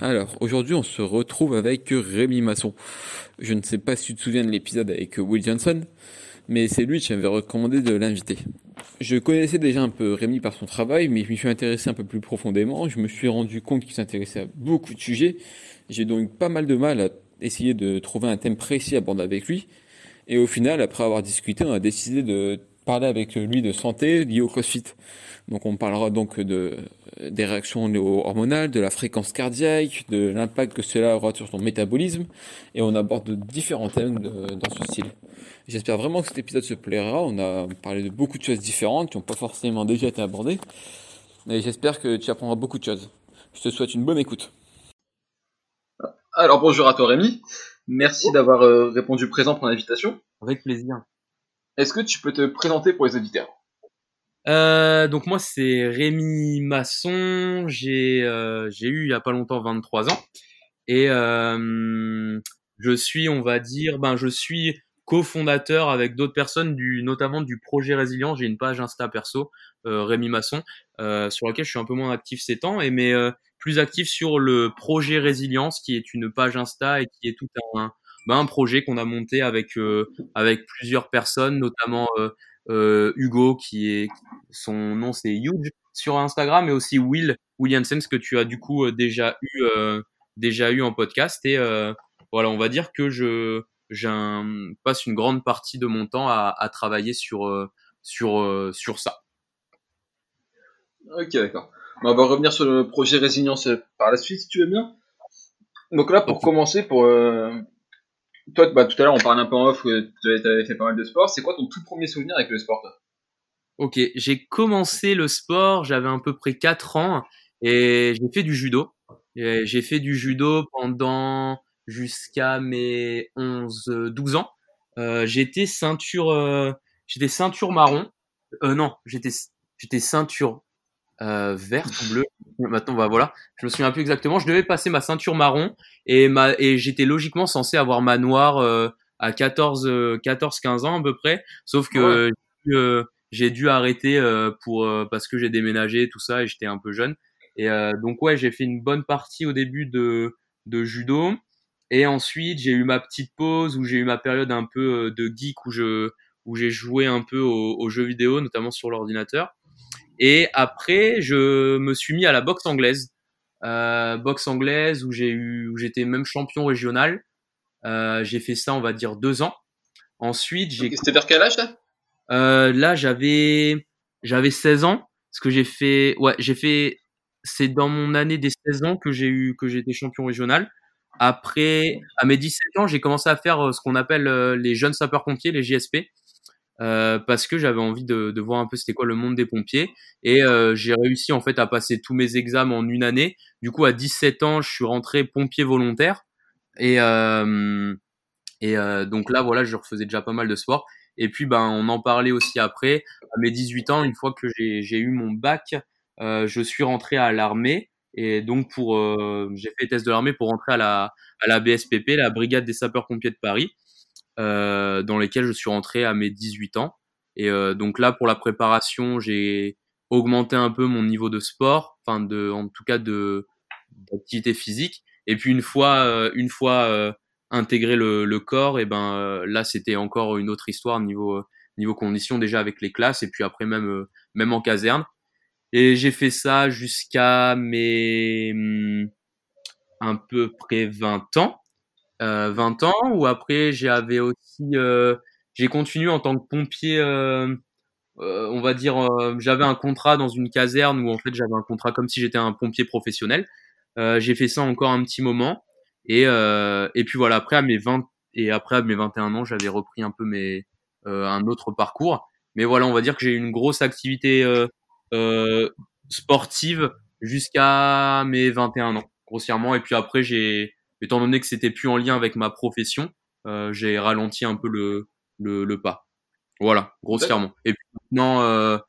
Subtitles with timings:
[0.00, 2.74] Alors, aujourd'hui, on se retrouve avec Rémi Masson.
[3.38, 5.82] Je ne sais pas si tu te souviens de l'épisode avec Will Johnson,
[6.48, 8.38] mais c'est lui qui m'avait recommandé de l'inviter.
[9.00, 11.94] Je connaissais déjà un peu Rémi par son travail, mais je m'y suis intéressé un
[11.94, 12.88] peu plus profondément.
[12.88, 15.36] Je me suis rendu compte qu'il s'intéressait à beaucoup de sujets.
[15.88, 17.08] J'ai donc pas mal de mal à
[17.40, 19.68] essayer de trouver un thème précis à aborder avec lui.
[20.26, 24.24] Et au final, après avoir discuté, on a décidé de parler avec lui de santé
[24.24, 24.84] liée au CrossFit.
[25.48, 26.78] Donc on parlera donc de,
[27.20, 32.24] des réactions hormonales, de la fréquence cardiaque, de l'impact que cela aura sur son métabolisme,
[32.74, 35.10] et on aborde différents thèmes dans ce style.
[35.68, 37.22] J'espère vraiment que cet épisode se plaira.
[37.22, 40.58] On a parlé de beaucoup de choses différentes qui n'ont pas forcément déjà été abordées,
[41.50, 43.10] et j'espère que tu apprendras beaucoup de choses.
[43.52, 44.50] Je te souhaite une bonne écoute.
[46.32, 47.42] Alors bonjour à toi Rémi,
[47.86, 50.18] merci d'avoir euh, répondu présent pour l'invitation.
[50.40, 51.02] Avec plaisir.
[51.78, 53.48] Est-ce que tu peux te présenter pour les auditeurs?
[54.48, 59.62] Euh, donc moi c'est Rémi Masson, j'ai euh, j'ai eu il y a pas longtemps
[59.62, 60.18] 23 ans.
[60.88, 62.40] Et euh,
[62.78, 67.60] je suis on va dire ben je suis cofondateur avec d'autres personnes du notamment du
[67.60, 69.52] projet Résilient, j'ai une page Insta perso
[69.84, 70.62] Rémi Masson
[71.30, 73.12] sur laquelle je suis un peu moins actif ces temps et mais
[73.58, 77.48] plus actif sur le projet Résilience qui est une page Insta et qui est tout
[77.74, 77.92] un
[78.28, 79.70] ben, un projet qu'on a monté avec
[80.34, 82.08] avec plusieurs personnes notamment
[82.70, 84.08] euh, Hugo qui est
[84.50, 88.84] son nom c'est Huge sur Instagram et aussi Will Williamson que tu as du coup
[88.84, 90.02] euh, déjà eu euh,
[90.36, 91.56] déjà eu en podcast et
[92.30, 93.62] voilà on va dire que je
[94.84, 97.70] passe une grande partie de mon temps à, à travailler sur
[98.02, 99.22] sur sur ça.
[101.18, 101.70] Ok d'accord.
[102.04, 103.66] on va revenir sur le projet Résilience
[103.96, 104.94] par la suite si tu veux bien.
[105.90, 107.06] Donc là pour commencer pour
[108.54, 110.74] toi, bah, tout à l'heure, on parlait un peu en off que tu avais fait
[110.74, 111.28] pas mal de sport.
[111.30, 112.82] C'est quoi ton tout premier souvenir avec le sport,
[113.78, 117.24] Ok, j'ai commencé le sport, j'avais à peu près 4 ans
[117.62, 118.92] et j'ai fait du judo.
[119.36, 124.50] J'ai fait du judo pendant jusqu'à mes 11, 12 ans.
[124.98, 126.72] Euh, j'étais ceinture, euh,
[127.06, 128.10] j'étais ceinture marron.
[128.64, 129.30] Euh, non, j'étais,
[129.76, 130.62] j'étais ceinture
[131.20, 132.24] euh, verte ou bleue.
[132.58, 134.38] Maintenant, bah voilà, je me souviens plus exactement.
[134.38, 138.58] Je devais passer ma ceinture marron et ma et j'étais logiquement censé avoir ma noire
[138.58, 142.30] euh, à 14 14 15 ans à peu près, sauf que
[142.72, 146.78] euh, j'ai dû arrêter euh, pour parce que j'ai déménagé tout ça et j'étais un
[146.78, 147.14] peu jeune.
[147.56, 147.68] Et
[148.02, 150.36] donc ouais, j'ai fait une bonne partie au début de
[150.66, 151.32] de judo
[151.90, 155.32] et ensuite j'ai eu ma petite pause où j'ai eu ma période un peu de
[155.34, 156.10] geek où je
[156.44, 159.54] où j'ai joué un peu aux jeux vidéo, notamment sur l'ordinateur.
[160.18, 163.12] Et après, je me suis mis à la boxe anglaise,
[163.64, 167.22] euh, boxe anglaise où j'ai eu, où j'étais même champion régional.
[167.84, 169.54] Euh, j'ai fait ça, on va dire deux ans.
[170.18, 170.90] Ensuite, j'ai.
[170.96, 171.76] C'était vers quel âge là
[172.30, 173.86] euh, Là, j'avais,
[174.22, 175.08] j'avais 16 ans.
[175.30, 176.98] Ce que j'ai fait, ouais, j'ai fait.
[177.44, 180.70] C'est dans mon année des 16 ans que j'ai eu, que j'étais champion régional.
[181.20, 184.24] Après, à mes 17 ans, j'ai commencé à faire ce qu'on appelle
[184.54, 185.98] les jeunes sapeurs-pompiers, les JSP.
[186.80, 189.46] Euh, parce que j'avais envie de, de, voir un peu c'était quoi le monde des
[189.46, 189.90] pompiers.
[190.22, 193.36] Et euh, j'ai réussi en fait à passer tous mes examens en une année.
[193.62, 196.24] Du coup à 17 ans je suis rentré pompier volontaire.
[196.78, 197.94] Et euh,
[198.60, 200.86] et euh, donc là voilà je refaisais déjà pas mal de sport.
[201.16, 203.04] Et puis ben on en parlait aussi après.
[203.22, 205.74] À mes 18 ans une fois que j'ai eu mon bac
[206.20, 207.90] euh, je suis rentré à l'armée.
[208.14, 208.96] Et donc pour
[209.56, 212.64] j'ai fait les tests de l'armée pour rentrer à la à la BSPP la brigade
[212.64, 213.72] des sapeurs pompiers de Paris
[214.38, 216.94] dans lesquels je suis rentré à mes 18 ans.
[217.38, 219.78] Et euh, donc là, pour la préparation, j'ai
[220.10, 223.46] augmenté un peu mon niveau de sport, enfin de, en tout cas de
[224.12, 225.04] d'activité physique.
[225.26, 227.12] Et puis une fois, euh, une fois euh,
[227.50, 231.42] intégré le, le, corps, et ben euh, là c'était encore une autre histoire niveau
[231.78, 235.04] niveau conditions déjà avec les classes et puis après même même en caserne.
[235.72, 239.08] Et j'ai fait ça jusqu'à mes hmm,
[240.00, 241.60] un peu près 20 ans
[242.22, 245.16] euh, 20 ans, ou après j'avais aussi, euh,
[245.54, 246.98] j'ai continué en tant que pompier.
[246.98, 247.54] Euh,
[248.18, 251.54] euh on va dire, euh, j'avais un contrat dans une caserne où en fait j'avais
[251.54, 253.46] un contrat comme si j'étais un pompier professionnel.
[253.96, 255.64] j'ai fait ça encore un petit moment
[256.06, 258.04] et et puis voilà après à mes 20
[258.34, 260.66] et après à mes 21 ans j'avais repris un peu mes
[261.06, 262.28] un autre parcours.
[262.56, 264.44] Mais voilà, on va dire que j'ai eu une grosse activité
[266.08, 271.88] sportive jusqu'à mes 21 ans grossièrement et puis après j'ai étant donné que c'était plus
[271.88, 273.10] en lien avec ma profession,
[273.70, 275.08] j'ai ralenti un peu le,
[275.38, 276.06] le, le pas.
[276.60, 277.54] Voilà, grossièrement.
[277.64, 278.80] Et puis maintenant,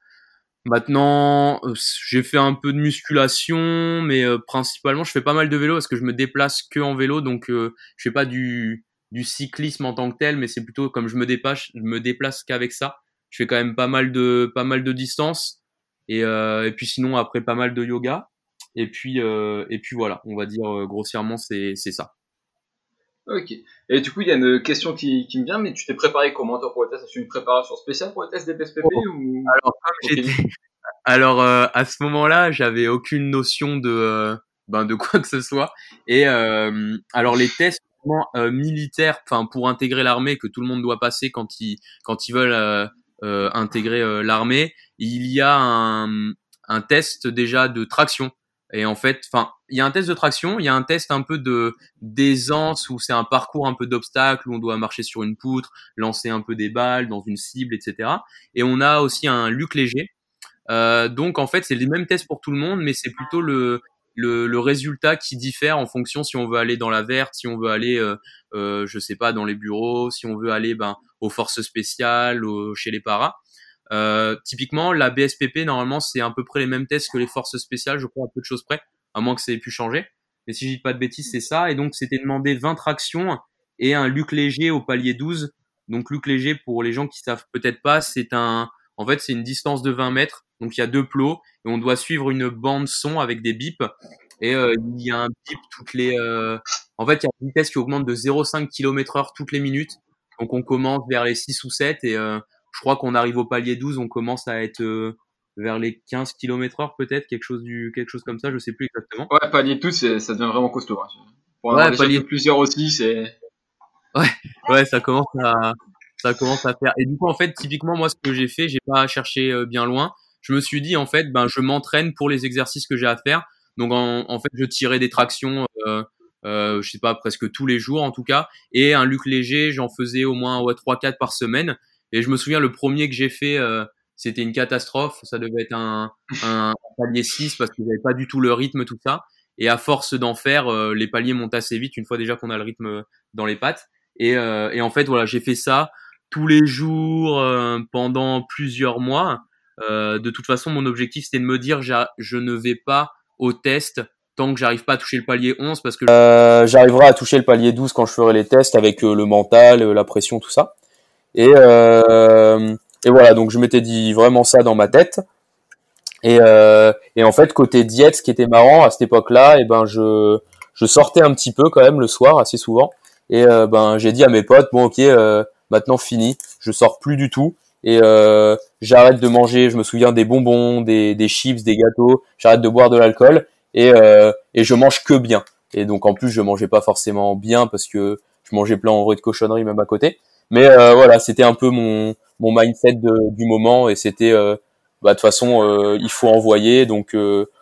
[0.66, 1.74] Maintenant, euh,
[2.10, 5.76] j'ai fait un peu de musculation, mais euh, principalement, je fais pas mal de vélo
[5.76, 9.24] parce que je me déplace que en vélo, donc euh, je fais pas du, du
[9.24, 12.44] cyclisme en tant que tel, mais c'est plutôt comme je me déplace, je me déplace
[12.44, 12.98] qu'avec ça.
[13.30, 15.64] Je fais quand même pas mal de pas mal de distance
[16.08, 18.30] et, et puis sinon après pas mal de yoga
[18.76, 22.14] et puis et puis voilà, on va dire grossièrement c'est c'est ça.
[23.28, 23.54] Ok.
[23.90, 25.94] Et du coup, il y a une question qui, qui me vient, mais tu t'es
[25.94, 27.04] préparé comment toi pour le test?
[27.04, 29.44] As-tu une préparation spéciale pour le test des PSPP ou...
[29.54, 29.76] Alors,
[31.06, 34.36] Alors euh, à ce moment-là, j'avais aucune notion de euh,
[34.68, 35.72] ben de quoi que ce soit.
[36.08, 37.82] Et euh, alors les tests
[38.36, 42.34] militaires, enfin pour intégrer l'armée que tout le monde doit passer quand ils quand ils
[42.34, 42.90] veulent
[43.22, 46.32] intégrer l'armée, il y a un,
[46.70, 48.32] un test déjà de traction.
[48.74, 50.84] Et en fait, enfin, il y a un test de traction, il y a un
[50.84, 54.78] test un peu de d'aisance où c'est un parcours un peu d'obstacles où on doit
[54.78, 58.10] marcher sur une poutre, lancer un peu des balles dans une cible, etc.
[58.54, 60.12] Et on a aussi un luc léger
[60.70, 63.42] euh, donc en fait, c'est les mêmes tests pour tout le monde, mais c'est plutôt
[63.42, 63.82] le,
[64.16, 67.48] le, le, résultat qui diffère en fonction si on veut aller dans la verte, si
[67.48, 68.16] on veut aller, euh,
[68.54, 72.42] euh, je sais pas, dans les bureaux, si on veut aller ben, aux forces spéciales,
[72.76, 73.36] chez les paras.
[73.92, 77.58] Euh, typiquement, la BSPP, normalement, c'est à peu près les mêmes tests que les forces
[77.58, 78.82] spéciales, je crois, à peu de choses près,
[79.14, 80.06] à moins que ça ait pu changer.
[80.48, 81.72] Mais si je dis pas de bêtises, c'est ça.
[81.72, 83.38] Et donc, c'était demandé 20 tractions
[83.80, 85.54] et un luc léger au palier 12.
[85.88, 89.34] Donc, luc léger, pour les gens qui savent peut-être pas, c'est un, en fait, c'est
[89.34, 92.32] une distance de 20 mètres donc il y a deux plots et on doit suivre
[92.32, 93.84] une bande son avec des bips.
[94.42, 96.18] Et euh, il y a un bip toutes les.
[96.18, 96.58] Euh...
[96.98, 99.92] En fait, il y a une vitesse qui augmente de 0,5 km/h toutes les minutes.
[100.40, 102.40] Donc on commence vers les 6 ou 7 et euh,
[102.74, 105.18] je crois qu'on arrive au palier 12, on commence à être euh,
[105.58, 108.88] vers les 15 km/h peut-être, quelque chose du quelque chose comme ça, je sais plus
[108.88, 109.28] exactement.
[109.32, 111.00] Ouais, palier 12, ça devient vraiment costaud.
[111.02, 111.08] Hein.
[111.62, 113.38] Pour ouais, palier plusieurs aussi, c'est.
[114.16, 114.30] Ouais,
[114.70, 115.74] ouais, ça commence à
[116.18, 116.94] ça commence à faire.
[116.98, 119.66] Et du coup, en fait, typiquement, moi, ce que j'ai fait, j'ai pas cherché euh,
[119.66, 122.98] bien loin je me suis dit en fait, ben je m'entraîne pour les exercices que
[122.98, 123.44] j'ai à faire.
[123.78, 126.04] Donc en, fait, je tirais des tractions, euh,
[126.46, 129.72] euh, je sais pas, presque tous les jours en tout cas, et un luc léger,
[129.72, 131.78] j'en faisais au moins ouais, 3-4 par semaine.
[132.12, 133.86] Et je me souviens le premier que j'ai fait, euh,
[134.16, 135.20] c'était une catastrophe.
[135.24, 136.12] Ça devait être un,
[136.44, 139.24] un, palier 6 parce que j'avais pas du tout le rythme tout ça.
[139.58, 142.50] Et à force d'en faire, euh, les paliers montent assez vite une fois déjà qu'on
[142.50, 143.04] a le rythme
[143.34, 143.88] dans les pattes.
[144.18, 145.92] Et, euh, et en fait, voilà, j'ai fait ça
[146.30, 147.44] tous les jours
[147.92, 149.42] pendant plusieurs mois.
[149.88, 153.54] Euh, de toute façon, mon objectif, c'était de me dire, je ne vais pas au
[153.54, 154.02] test
[154.36, 157.38] tant que j'arrive pas à toucher le palier 11 parce que euh, j'arriverai à toucher
[157.38, 160.50] le palier 12 quand je ferai les tests avec euh, le mental, la pression, tout
[160.50, 160.76] ça.
[161.40, 161.52] Et,
[163.06, 165.22] et voilà, donc je m'étais dit vraiment ça dans ma tête.
[166.24, 166.38] Et,
[167.16, 169.86] et en fait, côté diète, ce qui était marrant à cette époque-là, et eh ben
[169.86, 170.40] je,
[170.86, 172.92] sortais un petit peu quand même le soir, assez souvent.
[173.30, 175.00] Et ben j'ai dit à mes potes, bon ok,
[175.72, 179.70] maintenant fini, je sors plus du tout et euh, j'arrête de manger.
[179.70, 182.24] Je me souviens des bonbons, des, chips, des gâteaux.
[182.38, 185.44] J'arrête de boire de l'alcool et euh, et je mange que bien.
[185.74, 189.04] Et donc en plus je mangeais pas forcément bien parce que je mangeais plein en
[189.04, 190.20] vrai de cochonneries même à côté.
[190.52, 194.56] Mais euh, voilà, c'était un peu mon mon mindset de, du moment et c'était euh,
[195.02, 197.16] bah de toute façon euh, il faut envoyer donc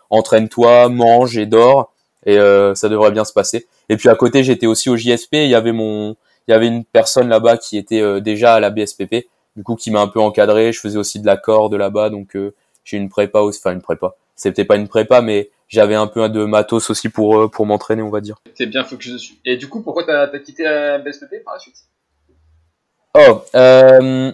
[0.09, 1.93] entraîne-toi, mange et dors
[2.25, 2.37] et
[2.75, 3.67] ça devrait bien se passer.
[3.89, 5.33] Et puis à côté j'étais aussi au JSP.
[5.33, 6.15] Il y avait mon
[6.47, 9.91] il y avait une personne là-bas qui était déjà à la BSPP du coup qui
[9.91, 10.71] m'a un peu encadré.
[10.71, 12.37] Je faisais aussi de la corde là-bas, donc
[12.83, 14.15] j'ai une prépa aussi, enfin une prépa.
[14.35, 18.09] C'était pas une prépa, mais j'avais un peu de matos aussi pour pour m'entraîner, on
[18.09, 18.37] va dire.
[18.55, 19.33] T'es bien focus dessus.
[19.45, 21.77] Et du coup, pourquoi t'as as quitté la BSPP par la suite?
[23.13, 24.31] Oh, euh,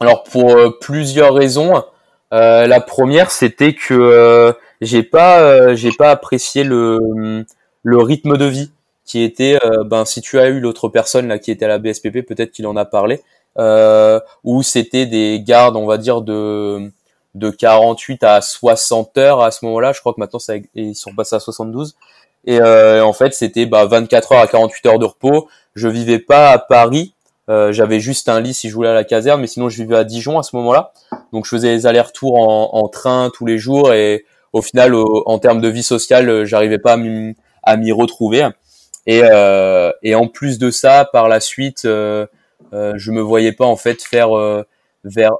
[0.00, 1.82] alors pour euh, plusieurs raisons.
[2.30, 7.44] la première, c'était que j'ai pas j'ai pas apprécié le
[7.82, 8.70] le rythme de vie
[9.04, 12.26] qui était ben si tu as eu l'autre personne là qui était à la BSPP,
[12.26, 13.22] peut-être qu'il en a parlé
[13.58, 16.90] euh, où c'était des gardes, on va dire, de
[17.36, 19.92] de 48 à 60 heures à ce moment-là.
[19.92, 21.96] Je crois que maintenant ça, ils sont passés à 72.
[22.44, 25.48] Et euh, en fait, c'était bah, 24 heures à 48 heures de repos.
[25.74, 27.14] Je vivais pas à Paris.
[27.50, 29.96] Euh, j'avais juste un lit si je voulais à la caserne, mais sinon je vivais
[29.96, 30.92] à Dijon à ce moment-là.
[31.32, 35.38] Donc je faisais les allers-retours en, en, train tous les jours et au final, en
[35.38, 36.96] termes de vie sociale, j'arrivais pas
[37.62, 38.48] à m'y retrouver.
[39.06, 42.26] Et, euh, et en plus de ça, par la suite, euh,
[42.72, 44.64] euh, je me voyais pas en fait faire euh,
[45.04, 45.32] vers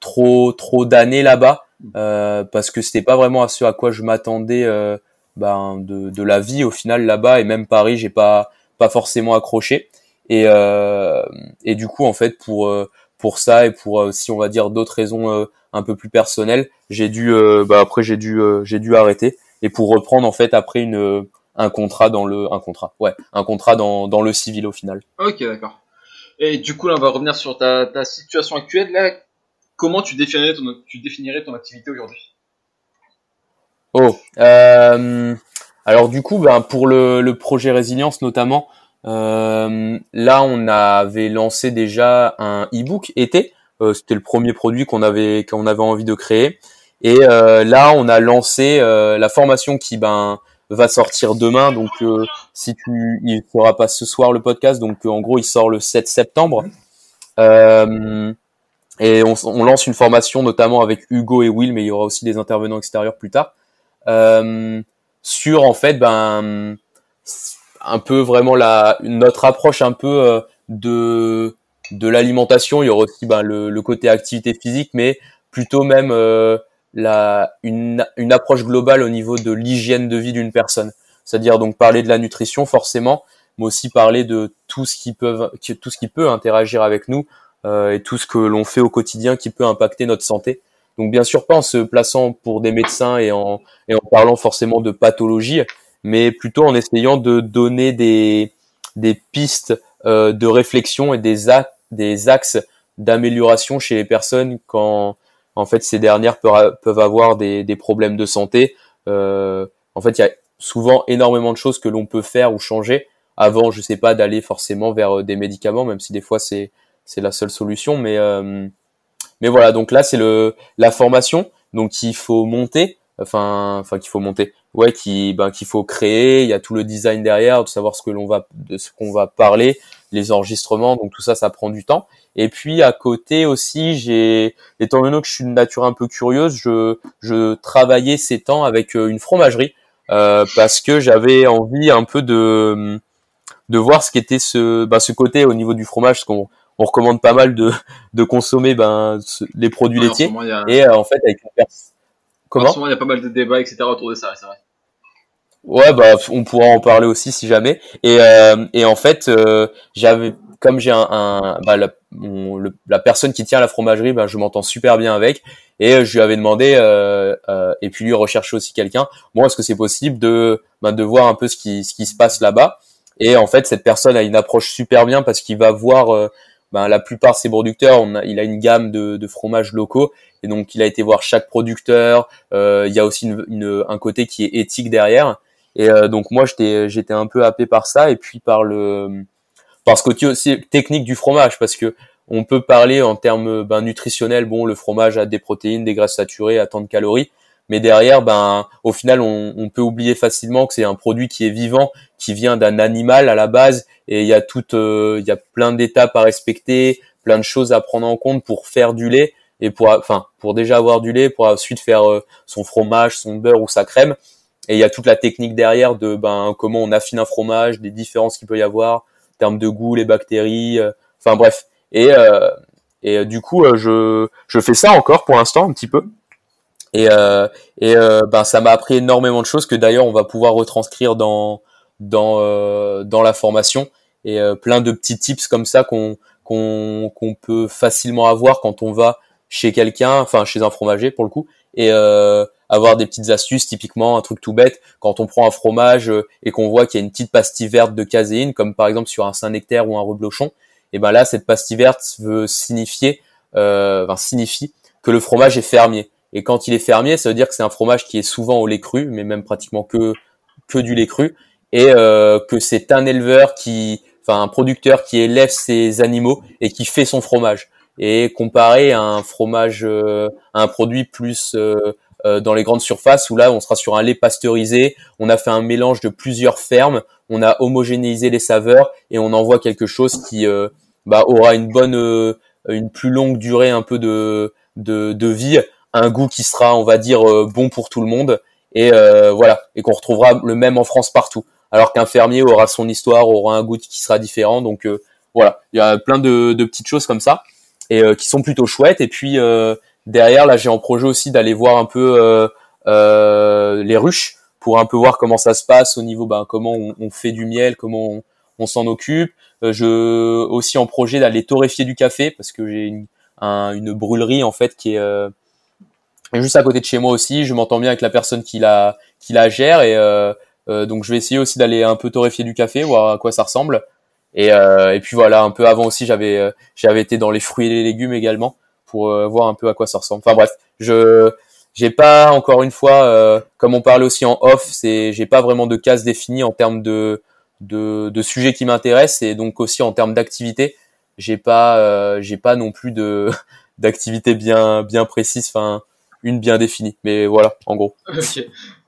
[0.00, 1.64] trop trop d'années là-bas
[1.96, 4.66] euh, parce que c'était pas vraiment à ce à quoi je m'attendais
[5.36, 9.34] ben, de, de la vie au final là-bas et même Paris j'ai pas pas forcément
[9.34, 9.88] accroché
[10.28, 10.46] et
[11.64, 12.72] et du coup en fait pour
[13.18, 17.08] pour ça et pour aussi on va dire d'autres raisons un peu plus personnelles j'ai
[17.08, 17.32] dû
[17.66, 21.26] bah après j'ai dû j'ai dû arrêter et pour reprendre en fait après une
[21.56, 25.02] un contrat dans le un contrat ouais un contrat dans, dans le civil au final.
[25.18, 25.80] Ok d'accord.
[26.38, 29.12] Et du coup là on va revenir sur ta, ta situation actuelle là.
[29.76, 32.34] Comment tu définirais ton, tu définirais ton activité aujourd'hui?
[33.92, 35.34] Oh euh,
[35.84, 38.68] alors du coup ben pour le, le projet résilience notamment
[39.06, 45.02] euh, là on avait lancé déjà un e-book été euh, c'était le premier produit qu'on
[45.02, 46.58] avait qu'on avait envie de créer
[47.04, 51.72] et euh, là on a lancé euh, la formation qui ben va sortir demain.
[51.72, 54.80] Donc, euh, si tu, il fera pas ce soir le podcast.
[54.80, 56.64] Donc, en gros, il sort le 7 septembre.
[59.00, 62.04] Et on, on, lance une formation notamment avec Hugo et Will, mais il y aura
[62.04, 63.54] aussi des intervenants extérieurs plus tard.
[65.22, 66.76] Sur en fait, ben,
[67.86, 71.56] un peu vraiment la notre approche un peu de
[71.90, 72.82] de l'alimentation.
[72.82, 75.18] Il y aura aussi ben, le, le, côté activité physique, mais
[75.50, 76.58] plutôt même euh,
[76.94, 80.92] la, une, une approche globale au niveau de l'hygiène de vie d'une personne.
[81.24, 83.24] C'est-à-dire donc parler de la nutrition forcément,
[83.58, 85.50] mais aussi parler de tout ce qui peut,
[85.80, 87.26] tout ce qui peut interagir avec nous
[87.64, 90.60] euh, et tout ce que l'on fait au quotidien qui peut impacter notre santé.
[90.98, 94.36] Donc bien sûr pas en se plaçant pour des médecins et en, et en parlant
[94.36, 95.62] forcément de pathologie,
[96.04, 98.52] mais plutôt en essayant de donner des,
[98.94, 99.74] des pistes
[100.06, 101.36] euh, de réflexion et des,
[101.90, 102.58] des axes
[102.98, 105.16] d'amélioration chez les personnes quand,
[105.56, 108.76] en fait, ces dernières peuvent avoir des, des problèmes de santé.
[109.08, 112.58] Euh, en fait, il y a souvent énormément de choses que l'on peut faire ou
[112.58, 116.38] changer avant, je sais pas, d'aller forcément vers euh, des médicaments, même si des fois
[116.38, 116.70] c'est
[117.04, 117.96] c'est la seule solution.
[117.96, 118.68] Mais euh,
[119.40, 124.10] mais voilà, donc là c'est le la formation, donc il faut monter, enfin enfin qu'il
[124.10, 126.42] faut monter, ouais, qui ben qu'il faut créer.
[126.42, 128.90] Il y a tout le design derrière, de savoir ce que l'on va de ce
[128.96, 129.78] qu'on va parler,
[130.12, 132.06] les enregistrements, donc tout ça, ça prend du temps.
[132.36, 136.08] Et puis à côté aussi, j'ai, étant donné que je suis de nature un peu
[136.08, 139.74] curieuse, je, je travaillais ces temps avec euh, une fromagerie
[140.10, 143.00] euh, parce que j'avais envie un peu de,
[143.68, 146.84] de voir ce qu'était ce, bah, ce côté au niveau du fromage, parce qu'on on
[146.86, 147.70] recommande pas mal de,
[148.14, 149.20] de consommer ben,
[149.54, 150.26] les produits Ouais, laitiers.
[150.26, 151.92] ce moment, a- Et euh, en fait, avec une personne.
[151.94, 152.72] en Comment?
[152.72, 153.76] ce moment, il y a pas mal de débats, etc.
[153.82, 154.56] autour de ça, c'est vrai.
[155.64, 157.80] Ouais, bah, on pourra en parler aussi si jamais.
[158.02, 161.88] Et, euh, et en fait, euh, j'avais, comme j'ai un, un bah, la,
[162.88, 165.42] la personne qui tient la fromagerie, bah, je m'entends super bien avec.
[165.80, 166.72] Et euh, je lui avais demandé,
[167.80, 169.08] et puis lui rechercher aussi quelqu'un.
[169.34, 172.04] Bon, est-ce que c'est possible de, bah, de voir un peu ce qui, ce qui
[172.06, 172.78] se passe là-bas?
[173.18, 176.30] Et en fait, cette personne a une approche super bien parce qu'il va voir
[176.72, 178.02] ben, la plupart de ses producteurs.
[178.02, 180.12] On a, il a une gamme de, fromages locaux.
[180.42, 182.28] Et donc, il a été voir chaque producteur.
[182.52, 185.38] Il y a aussi une- un côté qui est éthique derrière.
[185.76, 189.24] Et euh, donc moi j'étais j'étais un peu happé par ça et puis par le
[189.84, 191.94] par ce côté aussi technique du fromage parce que
[192.28, 194.46] on peut parler en termes ben, nutritionnels.
[194.46, 197.30] Bon le fromage a des protéines des graisses saturées a tant de calories.
[197.68, 201.50] Mais derrière ben au final on, peut oublier facilement que c'est un produit qui est
[201.50, 203.86] vivant qui vient d'un animal à la base.
[204.06, 207.42] Et il y a tout euh, il y a plein d'étapes à respecter plein de
[207.42, 211.00] choses à prendre en compte pour faire du lait et pour enfin pour déjà avoir
[211.00, 214.14] du lait pour ensuite faire euh, son fromage son beurre ou sa crème
[214.68, 217.80] et il y a toute la technique derrière de ben comment on affine un fromage,
[217.80, 221.66] des différences qu'il peut y avoir en termes de goût, les bactéries, euh, enfin bref.
[221.92, 222.48] Et euh,
[223.02, 226.04] et euh, du coup je je fais ça encore pour l'instant un petit peu.
[226.94, 227.48] Et euh,
[227.80, 231.16] et euh, ben ça m'a appris énormément de choses que d'ailleurs on va pouvoir retranscrire
[231.16, 231.60] dans
[232.00, 233.88] dans euh, dans la formation
[234.24, 238.92] et plein de petits tips comme ça qu'on qu'on qu'on peut facilement avoir quand on
[238.92, 239.18] va
[239.50, 241.90] chez quelqu'un, enfin chez un fromager pour le coup et
[242.68, 246.26] avoir des petites astuces, typiquement un truc tout bête, quand on prend un fromage euh,
[246.42, 249.08] et qu'on voit qu'il y a une petite pastille verte de caséine, comme par exemple
[249.08, 250.52] sur un Saint-Nectaire ou un reblochon,
[250.92, 253.20] et ben là cette pastille verte veut signifier,
[253.56, 256.10] euh, enfin, signifie que le fromage est fermier.
[256.32, 258.58] Et quand il est fermier, ça veut dire que c'est un fromage qui est souvent
[258.58, 260.14] au lait cru, mais même pratiquement que
[260.66, 261.36] que du lait cru,
[261.72, 266.70] et euh, que c'est un éleveur qui, enfin un producteur qui élève ses animaux et
[266.70, 267.68] qui fait son fromage.
[267.98, 271.92] Et comparé à un fromage, euh, à un produit plus euh,
[272.26, 275.36] euh, dans les grandes surfaces où là on sera sur un lait pasteurisé, on a
[275.36, 279.84] fait un mélange de plusieurs fermes, on a homogénéisé les saveurs et on envoie quelque
[279.84, 280.68] chose qui euh,
[281.04, 282.34] bah, aura une bonne, euh,
[282.68, 285.60] une plus longue durée un peu de, de, de vie,
[285.92, 288.40] un goût qui sera, on va dire, bon pour tout le monde
[288.74, 291.44] et voilà et qu'on retrouvera le même en France partout.
[291.70, 294.62] Alors qu'un fermier aura son histoire, aura un goût qui sera différent.
[294.62, 294.88] Donc
[295.34, 297.44] voilà, il y a plein de, de petites choses comme ça
[297.90, 299.00] et qui sont plutôt chouettes.
[299.00, 299.38] Et puis
[300.06, 302.48] derrière, là, j'ai en projet aussi d'aller voir un peu euh,
[302.86, 306.72] euh, les ruches pour un peu voir comment ça se passe au niveau, ben, comment
[306.72, 308.22] on, fait du miel, comment
[308.58, 309.32] on, s'en occupe.
[309.62, 313.06] Euh, je aussi en projet d'aller torréfier du café parce que j'ai une,
[313.40, 315.28] un- une brûlerie en fait qui est euh,
[316.32, 317.44] juste à côté de chez moi aussi.
[317.44, 320.32] Je m'entends bien avec la personne qui la qui la gère et euh,
[320.70, 323.32] Euh, donc je vais essayer aussi d'aller un peu torréfier du café, voir à quoi
[323.32, 323.82] ça ressemble.
[324.32, 327.70] Et, et puis voilà, un peu avant aussi, j'avais j'avais été dans les fruits et
[327.70, 328.56] les légumes également
[328.86, 330.22] pour voir un peu à quoi ça ressemble.
[330.24, 330.50] Enfin bref,
[330.80, 331.30] je
[331.72, 335.66] j'ai pas encore une fois, comme on parlait aussi en off, c'est j'ai pas vraiment
[335.66, 337.22] de case définie en termes de
[337.60, 340.76] de, de sujets qui m'intéressent et donc aussi en termes d'activité,
[341.18, 343.30] j'ai pas j'ai pas non plus de
[343.78, 345.82] d'activité bien bien précise, enfin
[346.24, 346.96] une bien définie.
[347.04, 347.94] Mais voilà, en gros.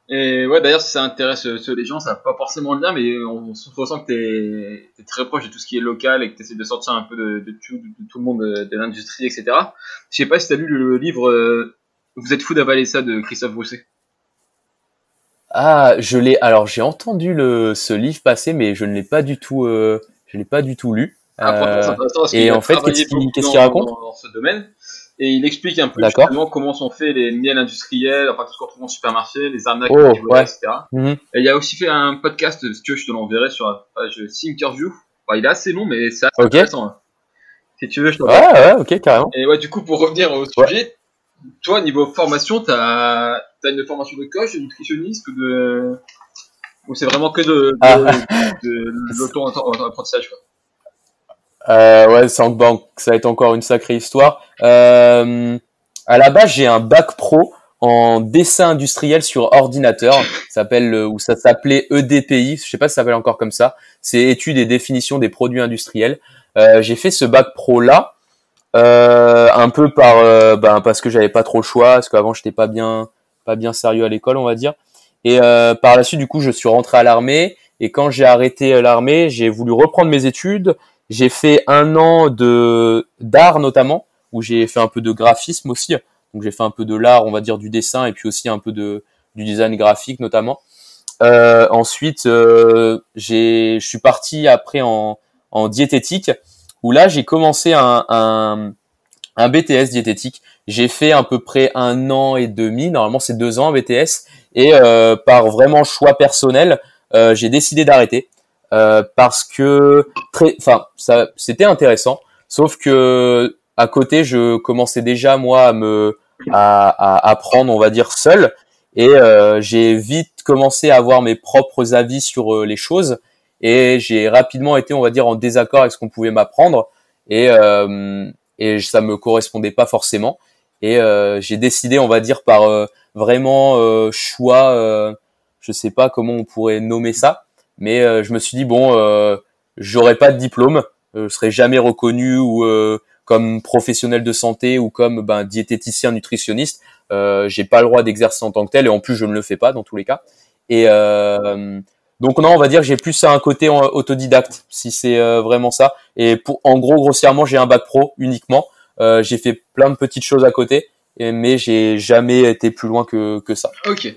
[0.08, 2.92] Et ouais, d'ailleurs, si ça intéresse euh, les gens, ça n'a pas forcément le lien,
[2.92, 6.30] mais on, ressent que tu es, très proche de tout ce qui est local et
[6.30, 7.80] que tu essaies de sortir un peu de, tout,
[8.14, 9.44] le monde, de, l'industrie, etc.
[10.10, 11.76] Je sais pas si tu as lu le livre euh,
[12.14, 13.84] Vous êtes fou d'avaler ça de Christophe Brousset.
[15.50, 16.38] Ah, je l'ai.
[16.40, 20.00] Alors, j'ai entendu le, ce livre passer, mais je ne l'ai pas du tout, euh,
[20.26, 21.16] je l'ai pas du tout lu.
[21.38, 21.96] Ah,
[22.32, 23.88] et en fait, qu'est-ce qu'il raconte?
[23.88, 24.68] dans, ce domaine
[25.18, 28.58] et il explique un peu justement comment sont faits les miels industriels, enfin tout ce
[28.58, 30.58] qu'on trouve en supermarché, les arnaques, oh, etc.
[30.92, 31.16] Mhm.
[31.35, 33.87] Et il a aussi fait un podcast, si tu veux, je te l'enverrai sur la
[33.94, 34.92] page Thinkerview.
[35.35, 36.85] il est assez long, mais c'est assez intéressant.
[36.85, 36.96] Hein.
[37.78, 39.30] Si tu veux, je t'en Ouais, ouais, ok, carrément.
[39.35, 40.96] Et ouais, du coup, pour revenir au sujet,
[41.62, 45.99] toi, niveau formation, t'as as une formation de coach, de nutritionniste ou de.
[46.88, 47.96] Ou c'est vraiment que de, de, ah.
[48.62, 50.38] de, l'auto-apprentissage, quoi
[51.68, 52.44] euh, ouais, ça,
[52.96, 54.42] ça va être encore une sacrée histoire.
[54.62, 55.58] Euh,
[56.06, 60.14] à la base, j'ai un bac pro en dessin industriel sur ordinateur.
[60.14, 62.56] Ça s'appelle ou ça s'appelait EDPI.
[62.56, 63.76] Je sais pas si ça s'appelle encore comme ça.
[64.00, 66.18] C'est études et définition des produits industriels.
[66.56, 68.14] Euh, j'ai fait ce bac pro là,
[68.75, 72.32] euh, un peu par, euh, ben, parce que j'avais pas trop le choix, parce qu'avant
[72.32, 73.08] j'étais pas bien,
[73.44, 74.75] pas bien sérieux à l'école, on va dire.
[75.25, 77.56] Et euh, par la suite, du coup, je suis rentré à l'armée.
[77.80, 80.76] Et quand j'ai arrêté l'armée, j'ai voulu reprendre mes études.
[81.08, 85.94] J'ai fait un an de d'art notamment, où j'ai fait un peu de graphisme aussi.
[86.34, 88.48] Donc j'ai fait un peu de l'art, on va dire du dessin, et puis aussi
[88.48, 90.60] un peu de du design graphique notamment.
[91.22, 95.18] Euh, ensuite, euh, je suis parti après en,
[95.50, 96.30] en diététique,
[96.82, 98.75] où là j'ai commencé un, un,
[99.36, 100.42] un BTS diététique.
[100.66, 104.75] J'ai fait à peu près un an et demi, normalement c'est deux ans BTS, et
[104.75, 106.80] euh, par vraiment choix personnel,
[107.14, 108.28] euh, j'ai décidé d'arrêter.
[108.73, 112.21] Euh, parce que très, enfin, ça, c'était intéressant.
[112.49, 116.19] Sauf que à côté, je commençais déjà moi à me
[116.52, 118.55] à, à apprendre, on va dire seul,
[118.95, 123.19] et euh, j'ai vite commencé à avoir mes propres avis sur euh, les choses,
[123.61, 126.89] et j'ai rapidement été, on va dire, en désaccord avec ce qu'on pouvait m'apprendre,
[127.29, 130.39] et euh, et ça me correspondait pas forcément,
[130.83, 130.99] et
[131.41, 135.17] j'ai décidé, on va dire, par vraiment choix,
[135.61, 137.46] je sais pas comment on pourrait nommer ça,
[137.78, 139.36] mais euh, je me suis dit bon, euh,
[139.76, 140.82] j'aurais pas de diplôme,
[141.15, 142.65] euh, je serais jamais reconnu ou
[143.25, 146.80] comme professionnel de santé ou comme ben, diététicien nutritionniste.
[147.12, 149.32] Euh, j'ai pas le droit d'exercer en tant que tel et en plus je ne
[149.32, 150.23] le fais pas dans tous les cas.
[150.69, 151.80] Et euh,
[152.21, 155.95] donc non, on va dire j'ai plus un côté autodidacte si c'est vraiment ça.
[156.17, 158.67] Et pour en gros grossièrement, j'ai un bac pro uniquement.
[159.00, 163.04] Euh, j'ai fait plein de petites choses à côté, mais j'ai jamais été plus loin
[163.04, 163.71] que, que ça.
[163.86, 164.15] Ok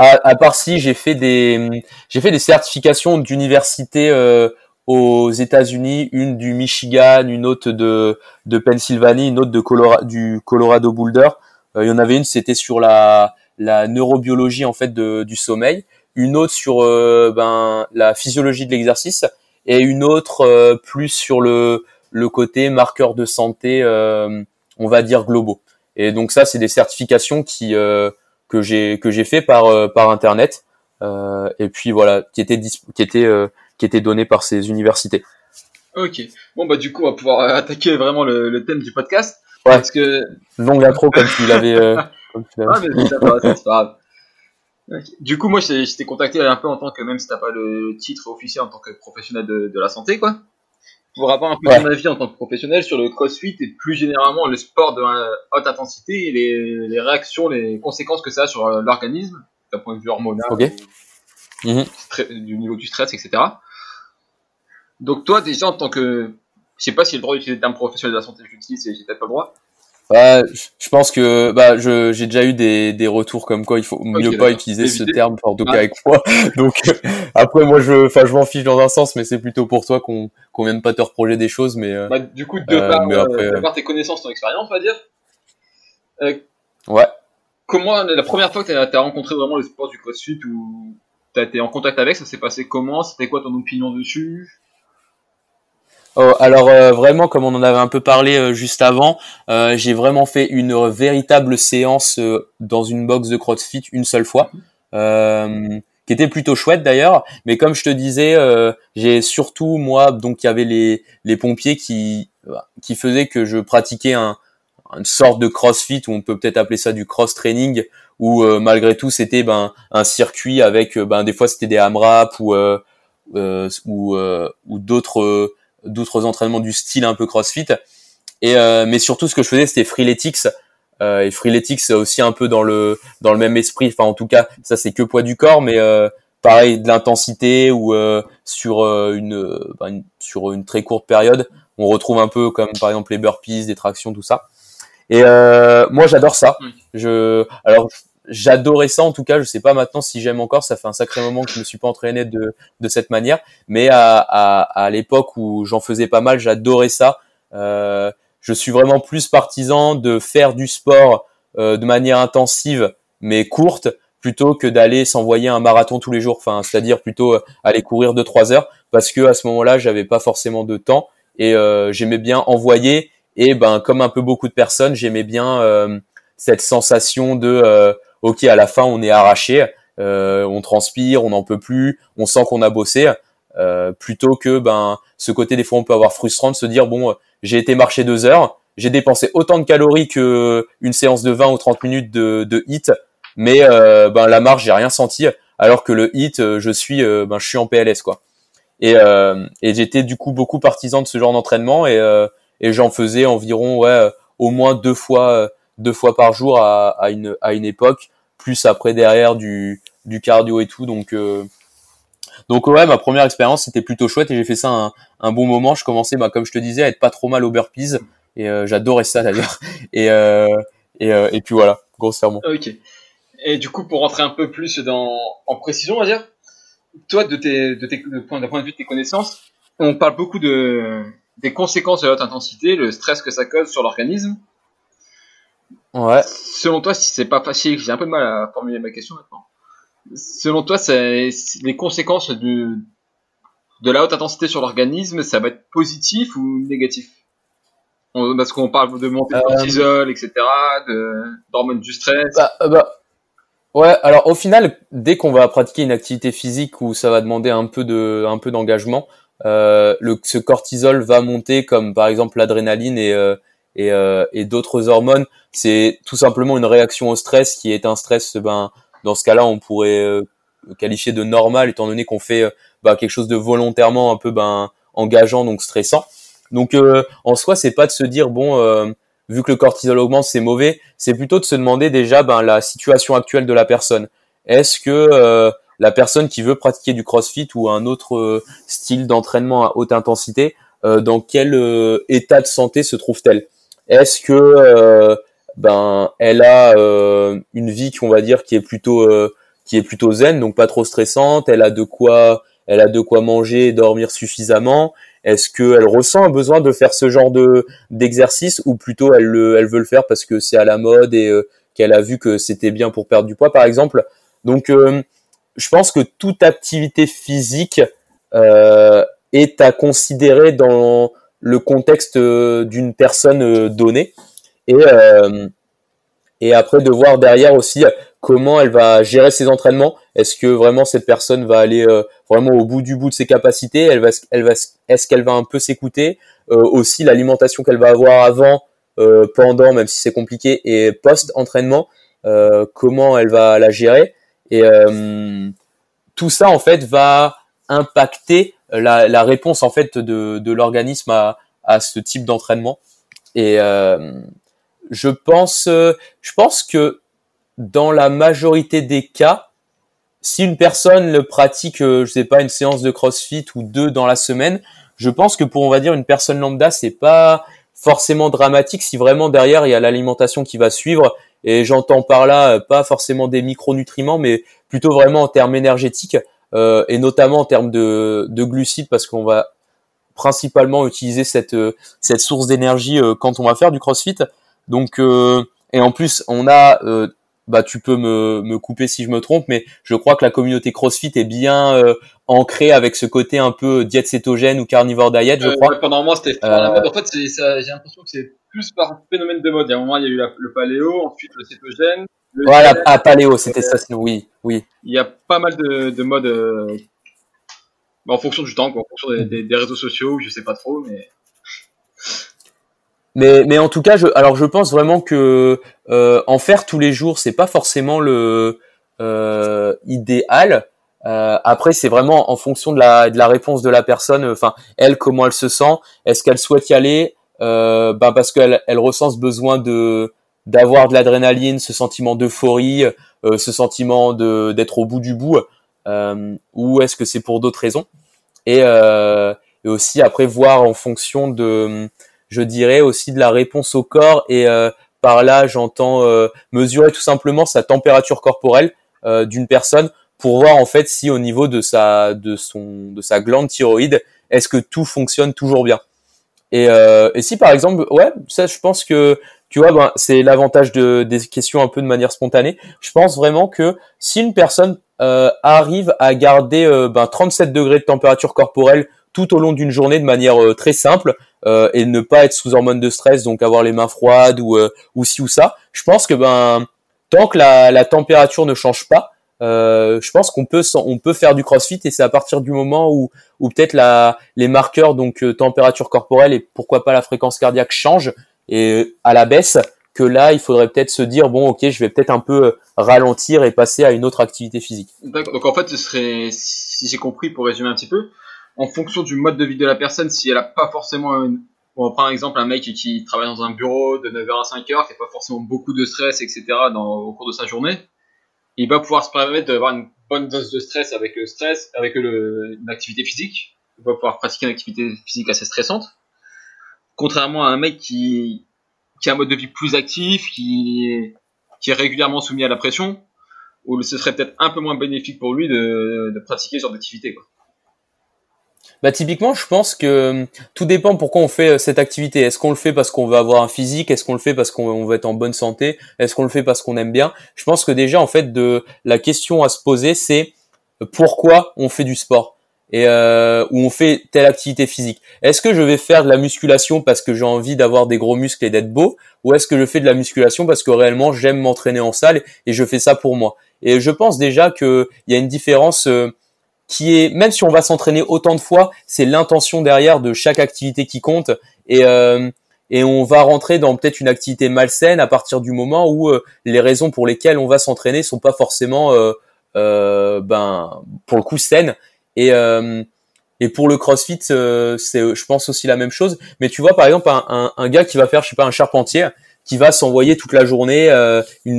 [0.00, 4.48] à, part si j'ai fait des j'ai fait des certifications d'université euh,
[4.86, 10.92] aux États-Unis, une du Michigan, une autre de de Pennsylvanie, une autre de du Colorado
[10.92, 11.28] Boulder.
[11.76, 15.36] Euh, il y en avait une, c'était sur la la neurobiologie en fait de, du
[15.36, 15.84] sommeil,
[16.14, 19.26] une autre sur euh, ben la physiologie de l'exercice
[19.66, 23.84] et une autre plus sur le le côté marqueur de santé,
[24.78, 25.60] on va dire globaux.
[25.94, 27.74] Et donc ça, c'est des certifications qui
[28.50, 30.64] que j'ai que j'ai fait par euh, par internet
[31.02, 32.60] euh, et puis voilà qui était
[32.94, 35.24] qui était euh, qui était donné par ces universités.
[35.96, 36.20] Ok.
[36.56, 39.38] Bon bah du coup on va pouvoir attaquer vraiment le, le thème du podcast.
[39.64, 39.72] Ouais.
[39.72, 40.24] Parce que
[40.58, 41.74] longue intro comme tu l'avais.
[41.74, 41.96] Euh,
[42.36, 43.96] ah mais c'est pas grave.
[45.20, 47.52] Du coup, moi, je t'ai contacté un peu en tant que, même si t'as pas
[47.52, 50.40] le titre officiel en tant que professionnel de, de la santé, quoi
[51.14, 53.94] pour avoir un peu ton avis en tant que professionnel sur le crossfit et plus
[53.94, 55.02] généralement le sport de
[55.52, 59.78] haute intensité et les, les réactions, les conséquences que ça a sur euh, l'organisme, d'un
[59.78, 60.46] point de vue hormonal,
[61.64, 61.84] mhm.
[62.30, 63.42] du niveau du stress, etc.
[65.00, 66.32] Donc toi, déjà en tant que,
[66.76, 68.84] je sais pas si j'ai le droit d'utiliser le terme professionnel de la santé, j'utilise,
[68.84, 69.54] j'ai peut-être pas le droit.
[70.10, 74.02] Bah, je pense que bah, j'ai déjà eu des, des retours comme quoi il faut
[74.02, 76.20] mieux pas utiliser ce terme pour tout cas avec moi.
[76.56, 76.74] Donc
[77.32, 80.00] après moi je enfin je m'en fiche dans un sens mais c'est plutôt pour toi
[80.00, 83.08] qu'on qu'on vienne pas te reprocher des choses mais euh, bah, du coup de par,
[83.08, 84.94] euh, après, de par tes connaissances ton expérience on va dire.
[86.22, 86.34] Euh,
[86.88, 87.06] ouais.
[87.66, 90.96] Comment la première fois que tu as, rencontré vraiment le sport du CrossFit ou
[91.34, 93.04] tu as été en contact avec ça s'est passé comment?
[93.04, 94.60] C'était quoi ton opinion dessus?
[96.16, 99.18] Oh, alors euh, vraiment, comme on en avait un peu parlé euh, juste avant,
[99.48, 102.18] euh, j'ai vraiment fait une véritable séance
[102.58, 104.50] dans une box de CrossFit une seule fois,
[104.92, 107.24] qui qui était plutôt chouette d'ailleurs.
[107.46, 108.36] Mais comme je te disais,
[108.96, 112.30] j'ai surtout moi donc il y avait les les pompiers qui
[112.82, 114.36] qui faisaient que je pratiquais un
[114.96, 117.84] une sorte de crossfit ou on peut peut-être appeler ça du cross training
[118.18, 122.56] où malgré tout c'était ben un circuit avec ben des fois c'était des AMRAP ou
[123.36, 125.52] ou ou d'autres
[125.84, 127.66] d'autres entraînements du style un peu CrossFit.
[128.42, 130.46] Et euh, mais surtout, ce que je faisais, c'était Freeletics.
[131.02, 133.88] Euh, et Freeletics aussi un peu dans le dans le même esprit.
[133.88, 136.08] Enfin, en tout cas, ça c'est que poids du corps, mais euh,
[136.42, 141.86] pareil de l'intensité ou euh, sur une, bah, une, sur une très courte période, on
[141.86, 144.48] retrouve un peu comme par exemple les burpees, des tractions, tout ça.
[145.08, 146.56] Et moi, j'adore ça.
[146.94, 147.88] Je alors
[148.28, 149.38] j'adorais ça en tout cas.
[149.38, 150.64] Je sais pas maintenant si j'aime encore.
[150.64, 153.38] Ça fait un sacré moment que je me suis pas entraîné de, de cette manière.
[153.68, 157.18] Mais à, à, à l'époque où j'en faisais pas mal, j'adorais ça.
[157.54, 161.26] Euh, je suis vraiment plus partisan de faire du sport
[161.58, 163.88] euh, de manière intensive mais courte
[164.20, 166.36] plutôt que d'aller s'envoyer un marathon tous les jours.
[166.38, 170.20] Enfin, c'est-à-dire plutôt euh, aller courir 2-3 heures parce que à ce moment-là, j'avais pas
[170.20, 173.10] forcément de temps et euh, j'aimais bien envoyer.
[173.36, 175.98] Et ben, comme un peu beaucoup de personnes, j'aimais bien euh,
[176.36, 179.66] cette sensation de ok, à la fin, on est arraché,
[179.98, 183.10] euh, on transpire, on n'en peut plus, on sent qu'on a bossé,
[183.58, 186.86] euh, plutôt que ben ce côté des fois on peut avoir frustrant de se dire
[186.86, 191.30] bon, j'ai été marcher deux heures, j'ai dépensé autant de calories que une séance de
[191.30, 192.92] 20 ou 30 minutes de, de hit,
[193.36, 195.26] mais euh, ben la marche j'ai rien senti,
[195.58, 198.22] alors que le hit je suis ben je suis en PLS quoi.
[198.82, 198.94] Et,
[199.60, 202.00] et j'étais du coup beaucoup partisan de ce genre d'entraînement et,
[202.60, 207.36] et j'en faisais environ ouais au moins deux fois deux fois par jour à, une,
[207.40, 210.86] à une époque, plus après derrière du, du cardio et tout.
[210.86, 211.44] Donc, euh,
[212.48, 215.46] donc ouais, ma première expérience c'était plutôt chouette et j'ai fait ça un, un, bon
[215.46, 215.74] moment.
[215.74, 217.98] Je commençais, bah, comme je te disais, à être pas trop mal au burpees
[218.36, 219.58] et euh, j'adorais ça d'ailleurs.
[219.92, 222.42] Et, euh, et, puis voilà, grossièrement.
[222.44, 222.68] Ok.
[223.42, 226.22] Et du coup, pour rentrer un peu plus dans, en précision, on va dire,
[227.08, 229.40] toi, de tes, de tes, d'un point, point de vue de tes connaissances,
[229.78, 231.02] on parle beaucoup de,
[231.38, 234.36] des conséquences de la haute intensité, le stress que ça cause sur l'organisme.
[235.94, 236.22] Ouais.
[236.24, 239.16] Selon toi, si c'est pas facile, j'ai un peu de mal à formuler ma question
[239.16, 239.44] maintenant.
[240.14, 241.30] Selon toi, c'est
[241.62, 242.76] les conséquences de,
[243.82, 247.10] de la haute intensité sur l'organisme, ça va être positif ou négatif?
[248.12, 250.10] Parce qu'on parle de montée de cortisol, euh...
[250.10, 250.32] etc.,
[251.52, 252.34] d'hormones du stress.
[252.36, 252.88] Bah, euh, bah,
[253.74, 257.50] ouais, alors au final, dès qu'on va pratiquer une activité physique où ça va demander
[257.50, 259.06] un peu de, un peu d'engagement,
[259.44, 263.36] euh, le, ce cortisol va monter, comme par exemple l'adrénaline et euh,
[263.76, 265.26] et, euh, et d'autres hormones.
[265.52, 268.70] C'est tout simplement une réaction au stress qui est un stress, ben,
[269.04, 270.22] dans ce cas-là, on pourrait euh,
[270.78, 272.50] qualifier de normal étant donné qu'on fait euh,
[272.82, 276.04] bah, quelque chose de volontairement un peu ben, engageant, donc stressant.
[276.50, 276.74] Donc
[277.24, 278.56] en soi, c'est pas de se dire bon,
[279.28, 280.80] vu que le cortisol augmente, c'est mauvais.
[280.98, 284.08] C'est plutôt de se demander déjà ben, la situation actuelle de la personne.
[284.46, 289.72] Est-ce que la personne qui veut pratiquer du CrossFit ou un autre style d'entraînement à
[289.76, 291.54] haute intensité, dans quel
[292.08, 293.46] état de santé se trouve-t-elle?
[293.90, 295.16] Est-ce que euh,
[295.56, 299.34] ben elle a euh, une vie qu'on va dire qui est plutôt euh,
[299.66, 301.48] qui est plutôt zen, donc pas trop stressante.
[301.48, 304.94] Elle a de quoi elle a de quoi manger et dormir suffisamment.
[305.24, 309.58] Est-ce qu'elle ressent un besoin de faire ce genre de d'exercice ou plutôt elle le,
[309.58, 311.30] elle veut le faire parce que c'est à la mode et
[311.74, 314.04] qu'elle a vu que c'était bien pour perdre du poids par exemple?
[314.44, 317.82] Donc je pense que toute activité physique
[318.32, 324.14] est à considérer dans le contexte euh, d'une personne euh, donnée.
[324.66, 325.48] Et euh,
[326.42, 327.84] et après de voir derrière aussi
[328.20, 329.96] comment elle va gérer ses entraînements.
[330.14, 331.84] Est-ce que vraiment cette personne va aller
[332.30, 333.84] vraiment au bout du bout de ses capacités?
[333.84, 334.52] Elle va, elle va,
[334.88, 338.62] est-ce qu'elle va un peu s'écouter Aussi l'alimentation qu'elle va avoir avant,
[339.34, 341.88] pendant, même si c'est compliqué, et post entraînement,
[342.72, 344.14] comment elle va la gérer?
[344.50, 344.62] Et
[346.14, 347.36] tout ça en fait va
[347.68, 352.78] impacter la, la réponse en fait de, de l'organisme à, à ce type d'entraînement.
[353.34, 354.20] Et euh,
[354.90, 357.00] je pense, euh, je pense que
[357.58, 359.48] dans la majorité des cas,
[360.22, 363.90] si une personne le pratique, euh, je sais pas, une séance de CrossFit ou deux
[363.90, 364.60] dans la semaine,
[364.96, 368.98] je pense que pour on va dire une personne lambda, c'est pas forcément dramatique si
[368.98, 373.26] vraiment derrière il y a l'alimentation qui va suivre et j'entends par là pas forcément
[373.26, 376.18] des micronutriments mais plutôt vraiment en termes énergétiques
[376.54, 379.48] euh, et notamment en termes de, de glucides parce qu'on va
[380.14, 384.16] principalement utiliser cette euh, cette source d'énergie euh, quand on va faire du CrossFit.
[384.68, 385.00] Donc
[385.72, 386.80] et en plus on a
[387.48, 390.30] bah tu peux me, me couper si je me trompe, mais je crois que la
[390.30, 391.82] communauté CrossFit est bien
[392.28, 395.80] ancrée avec ce côté un peu diète cétogène ou carnivore diet, je crois.
[395.80, 396.80] pendant un mois, c'était euh...
[396.84, 399.66] En fait, j'ai l'impression que c'est plus par phénomène de mode.
[399.68, 402.06] Il y a un moment, il y a eu le paléo, ensuite le cétogène,
[402.46, 404.64] Voilà, à paléo, c'était ça, sinon, oui, oui.
[404.84, 406.76] Il y a pas mal de, de modes euh,
[408.08, 410.54] en fonction du temps, quoi, en fonction des, des- des réseaux sociaux, je sais pas
[410.54, 411.10] trop, mais
[413.16, 416.78] Mais, mais en tout cas, je, alors je pense vraiment que euh, en faire tous
[416.78, 418.60] les jours, c'est pas forcément le
[419.00, 420.66] euh, idéal.
[421.06, 424.24] Euh, après, c'est vraiment en fonction de la, de la réponse de la personne.
[424.24, 425.74] Enfin, elle, comment elle se sent
[426.06, 430.12] Est-ce qu'elle souhaite y aller euh, ben parce qu'elle elle ressent ce besoin de
[430.50, 432.84] d'avoir de l'adrénaline, ce sentiment d'euphorie,
[433.24, 435.38] euh, ce sentiment de d'être au bout du bout,
[435.86, 437.86] euh, ou est-ce que c'est pour d'autres raisons?
[438.46, 439.32] Et, euh,
[439.64, 441.88] et aussi après voir en fonction de
[442.28, 444.46] je dirais aussi de la réponse au corps et
[445.02, 446.02] par là j'entends
[446.52, 448.72] mesurer tout simplement sa température corporelle
[449.04, 453.20] d'une personne pour voir en fait si au niveau de sa de son de sa
[453.20, 455.80] glande thyroïde est-ce que tout fonctionne toujours bien
[456.52, 460.22] et, euh, et si par exemple ouais ça je pense que tu vois ben, c'est
[460.22, 464.34] l'avantage de des questions un peu de manière spontanée je pense vraiment que si une
[464.34, 469.52] personne euh, arrive à garder euh, ben, 37 degrés de température corporelle tout au long
[469.52, 472.90] d'une journée de manière euh, très simple euh, et ne pas être sous hormones de
[472.90, 474.58] stress, donc avoir les mains froides ou
[474.94, 475.56] ou ci ou ça.
[475.72, 476.66] Je pense que ben
[477.08, 481.12] tant que la, la température ne change pas, euh, je pense qu'on peut on peut
[481.12, 484.94] faire du CrossFit et c'est à partir du moment où où peut-être la les marqueurs
[484.94, 488.12] donc euh, température corporelle et pourquoi pas la fréquence cardiaque changent
[488.48, 489.58] et à la baisse
[489.94, 492.52] que là il faudrait peut-être se dire bon ok je vais peut-être un peu euh,
[492.76, 494.90] ralentir et passer à une autre activité physique.
[495.02, 498.10] Donc en fait, ce serait, si j'ai compris, pour résumer un petit peu,
[498.56, 501.42] en fonction du mode de vie de la personne, si elle a pas forcément une...
[501.76, 504.64] On prend un exemple un mec qui, travaille dans un bureau de 9h à 5h,
[504.64, 506.44] qui n'a pas forcément beaucoup de stress, etc.
[506.74, 507.78] Dans, au cours de sa journée,
[508.62, 511.94] il va pouvoir se permettre d'avoir une bonne dose de stress avec le stress, avec
[511.94, 513.56] une activité physique.
[513.78, 515.84] Il va pouvoir pratiquer une activité physique assez stressante.
[516.96, 518.46] Contrairement à un mec qui,
[519.00, 521.14] qui a un mode de vie plus actif, qui
[521.60, 523.02] qui est régulièrement soumis à la pression,
[523.64, 527.14] où ce serait peut-être un peu moins bénéfique pour lui de, pratiquer ce genre d'activité.
[528.82, 532.22] Bah typiquement, je pense que hum, tout dépend pourquoi on fait euh, cette activité.
[532.22, 533.90] Est-ce qu'on le fait parce qu'on veut avoir un physique?
[533.90, 535.78] Est-ce qu'on le fait parce qu'on on veut être en bonne santé?
[535.98, 537.12] Est-ce qu'on le fait parce qu'on aime bien?
[537.34, 540.32] Je pense que déjà en fait de la question à se poser c'est
[540.82, 542.36] euh, pourquoi on fait du sport?
[542.72, 545.02] Et euh, ou on fait telle activité physique.
[545.22, 548.14] Est-ce que je vais faire de la musculation parce que j'ai envie d'avoir des gros
[548.14, 548.96] muscles et d'être beau?
[549.24, 552.22] Ou est-ce que je fais de la musculation parce que réellement j'aime m'entraîner en salle
[552.46, 553.36] et je fais ça pour moi?
[553.60, 556.14] Et je pense déjà que il y a une différence euh,
[556.70, 560.38] qui est même si on va s'entraîner autant de fois, c'est l'intention derrière de chaque
[560.38, 561.32] activité qui compte.
[561.66, 562.30] Et euh,
[562.70, 566.22] et on va rentrer dans peut-être une activité malsaine à partir du moment où euh,
[566.44, 569.12] les raisons pour lesquelles on va s'entraîner sont pas forcément euh,
[569.56, 571.74] euh, ben pour le coup saines.
[572.14, 572.84] Et euh,
[573.40, 576.18] et pour le CrossFit c'est je pense aussi la même chose.
[576.38, 578.46] Mais tu vois par exemple un, un, un gars qui va faire je sais pas
[578.46, 579.08] un charpentier
[579.44, 580.88] qui va s'envoyer toute la journée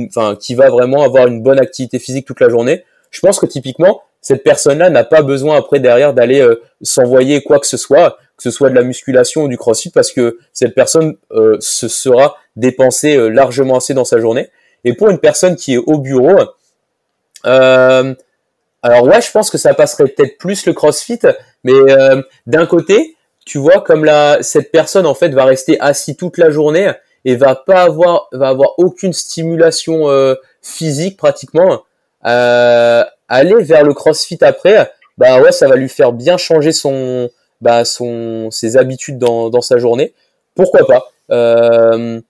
[0.08, 3.46] enfin qui va vraiment avoir une bonne activité physique toute la journée je pense que
[3.46, 8.16] typiquement cette personne-là n'a pas besoin après derrière d'aller euh, s'envoyer quoi que ce soit,
[8.36, 11.88] que ce soit de la musculation ou du crossfit, parce que cette personne euh, se
[11.88, 14.48] sera dépensée euh, largement assez dans sa journée.
[14.84, 16.38] Et pour une personne qui est au bureau,
[17.46, 18.14] euh,
[18.82, 21.20] alors ouais, je pense que ça passerait peut-être plus le crossfit,
[21.64, 26.16] mais euh, d'un côté, tu vois, comme la, cette personne en fait va rester assis
[26.16, 26.92] toute la journée
[27.24, 30.06] et va pas avoir, va avoir aucune stimulation
[30.60, 31.82] physique pratiquement.
[32.24, 33.04] Euh,
[33.38, 37.84] aller vers le CrossFit après, bah ouais, ça va lui faire bien changer son, bah
[37.84, 40.14] son, ses habitudes dans, dans sa journée.
[40.54, 41.02] Pourquoi pas?
[41.30, 42.20] Euh,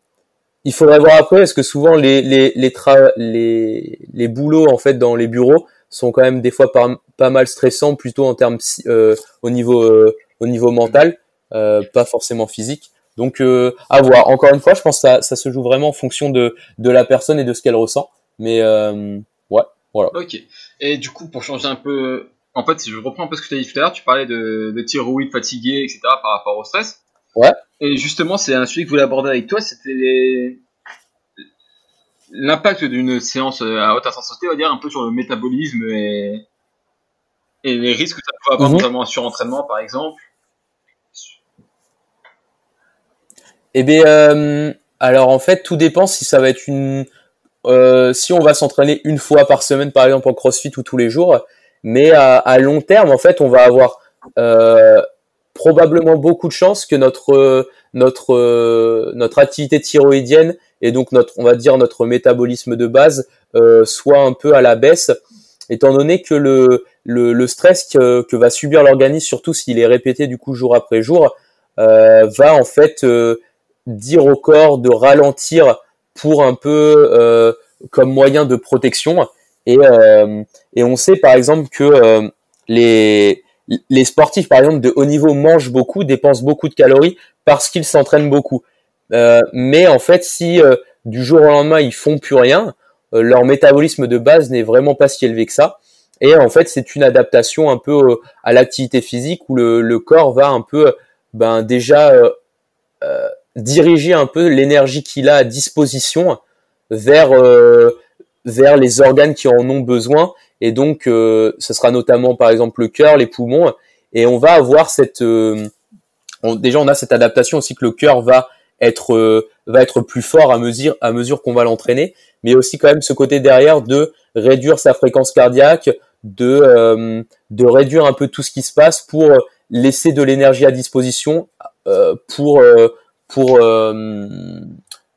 [0.64, 2.72] Il faudrait voir après, parce que souvent les les les,
[3.16, 6.86] les les boulots en fait dans les bureaux sont quand même des fois pas,
[7.16, 11.18] pas mal stressants, plutôt en termes euh, au niveau euh, au niveau mental,
[11.50, 12.92] pas forcément physique.
[13.16, 14.28] Donc à voir.
[14.28, 16.90] Encore une fois, je pense que ça, ça se joue vraiment en fonction de de
[16.90, 18.08] la personne et de ce qu'elle ressent.
[18.38, 18.62] Mais
[19.50, 20.10] ouais, voilà.
[20.84, 23.42] Et du coup, pour changer un peu, en fait, si je reprends un peu ce
[23.42, 26.00] que tu as dit tout à l'heure, tu parlais de, de thyroïde fatigué, etc.
[26.20, 27.00] par rapport au stress.
[27.36, 27.52] Ouais.
[27.80, 30.58] Et justement, c'est un sujet que je voulais aborder avec toi, c'était les-
[32.32, 36.46] l'impact d'une séance à haute intensité, on va dire, un peu sur le métabolisme et,
[37.62, 38.76] et les risques que ça peut avoir, Mhm.
[38.78, 40.20] notamment un surentraînement, par exemple.
[43.74, 47.06] Eh bien, euh, alors en fait, tout dépend si ça va être une,
[47.66, 50.96] euh, si on va s'entraîner une fois par semaine, par exemple en CrossFit ou tous
[50.96, 51.40] les jours.
[51.82, 53.98] Mais à, à long terme, en fait, on va avoir
[54.38, 55.02] euh,
[55.54, 61.34] probablement beaucoup de chances que notre euh, notre euh, notre activité thyroïdienne et donc notre,
[61.36, 65.10] on va dire notre métabolisme de base euh, soit un peu à la baisse,
[65.68, 69.86] étant donné que le le, le stress que, que va subir l'organisme, surtout s'il est
[69.86, 71.34] répété du coup jour après jour,
[71.76, 73.04] va en fait
[73.86, 75.78] dire au corps de ralentir
[76.14, 77.52] pour un peu euh,
[77.90, 79.26] comme moyen de protection.
[79.66, 79.78] Et,
[80.74, 82.28] et on sait par exemple que
[82.66, 83.44] les,
[83.90, 87.84] les sportifs, par exemple, de haut niveau mangent beaucoup, dépensent beaucoup de calories parce qu'ils
[87.84, 88.62] s'entraînent beaucoup.
[89.52, 90.60] mais en fait, si
[91.04, 92.74] du jour au lendemain ils font plus rien,
[93.12, 95.78] leur métabolisme de base n'est vraiment pas si élevé que ça.
[96.22, 98.00] Et en fait, c'est une adaptation un peu
[98.44, 100.94] à l'activité physique où le, le, corps va un peu
[101.34, 106.38] ben déjà euh, diriger un peu l'énergie qu'il a à disposition
[106.90, 107.90] vers euh,
[108.44, 110.32] vers les organes qui en ont besoin.
[110.60, 113.72] Et donc euh, ce sera notamment par exemple le cœur, les poumons.
[114.12, 118.48] Et on va avoir cette déjà on a cette adaptation aussi que le cœur va
[118.80, 122.14] être va être plus fort à mesure à mesure qu'on va l'entraîner.
[122.44, 125.90] Mais aussi quand même ce côté derrière de réduire sa fréquence cardiaque
[126.24, 129.30] de de réduire un peu tout ce qui se passe pour
[129.72, 131.48] laisser de l'énergie à disposition
[131.88, 132.94] euh, pour euh,
[133.32, 134.28] pour euh,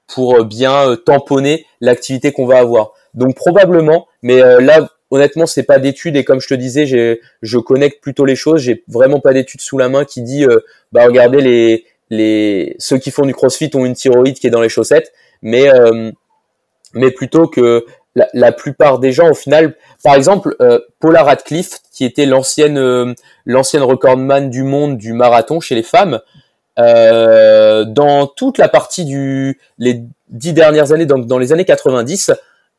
[0.07, 2.93] pour bien tamponner l'activité qu'on va avoir.
[3.13, 7.57] Donc probablement, mais là honnêtement c'est pas d'études et comme je te disais, j'ai je
[7.57, 8.61] connecte plutôt les choses.
[8.61, 10.45] J'ai vraiment pas d'études sous la main qui dit
[10.91, 14.61] bah regardez les les ceux qui font du CrossFit ont une thyroïde qui est dans
[14.61, 15.69] les chaussettes, mais
[16.93, 17.85] mais plutôt que
[18.17, 20.55] la, la, plupart des gens au final, par exemple
[20.99, 26.21] Paula Radcliffe qui était l'ancienne l'ancienne recordman du monde du marathon chez les femmes,
[26.77, 32.31] euh, dans toute la partie du les dix dernières années, donc dans les années 90,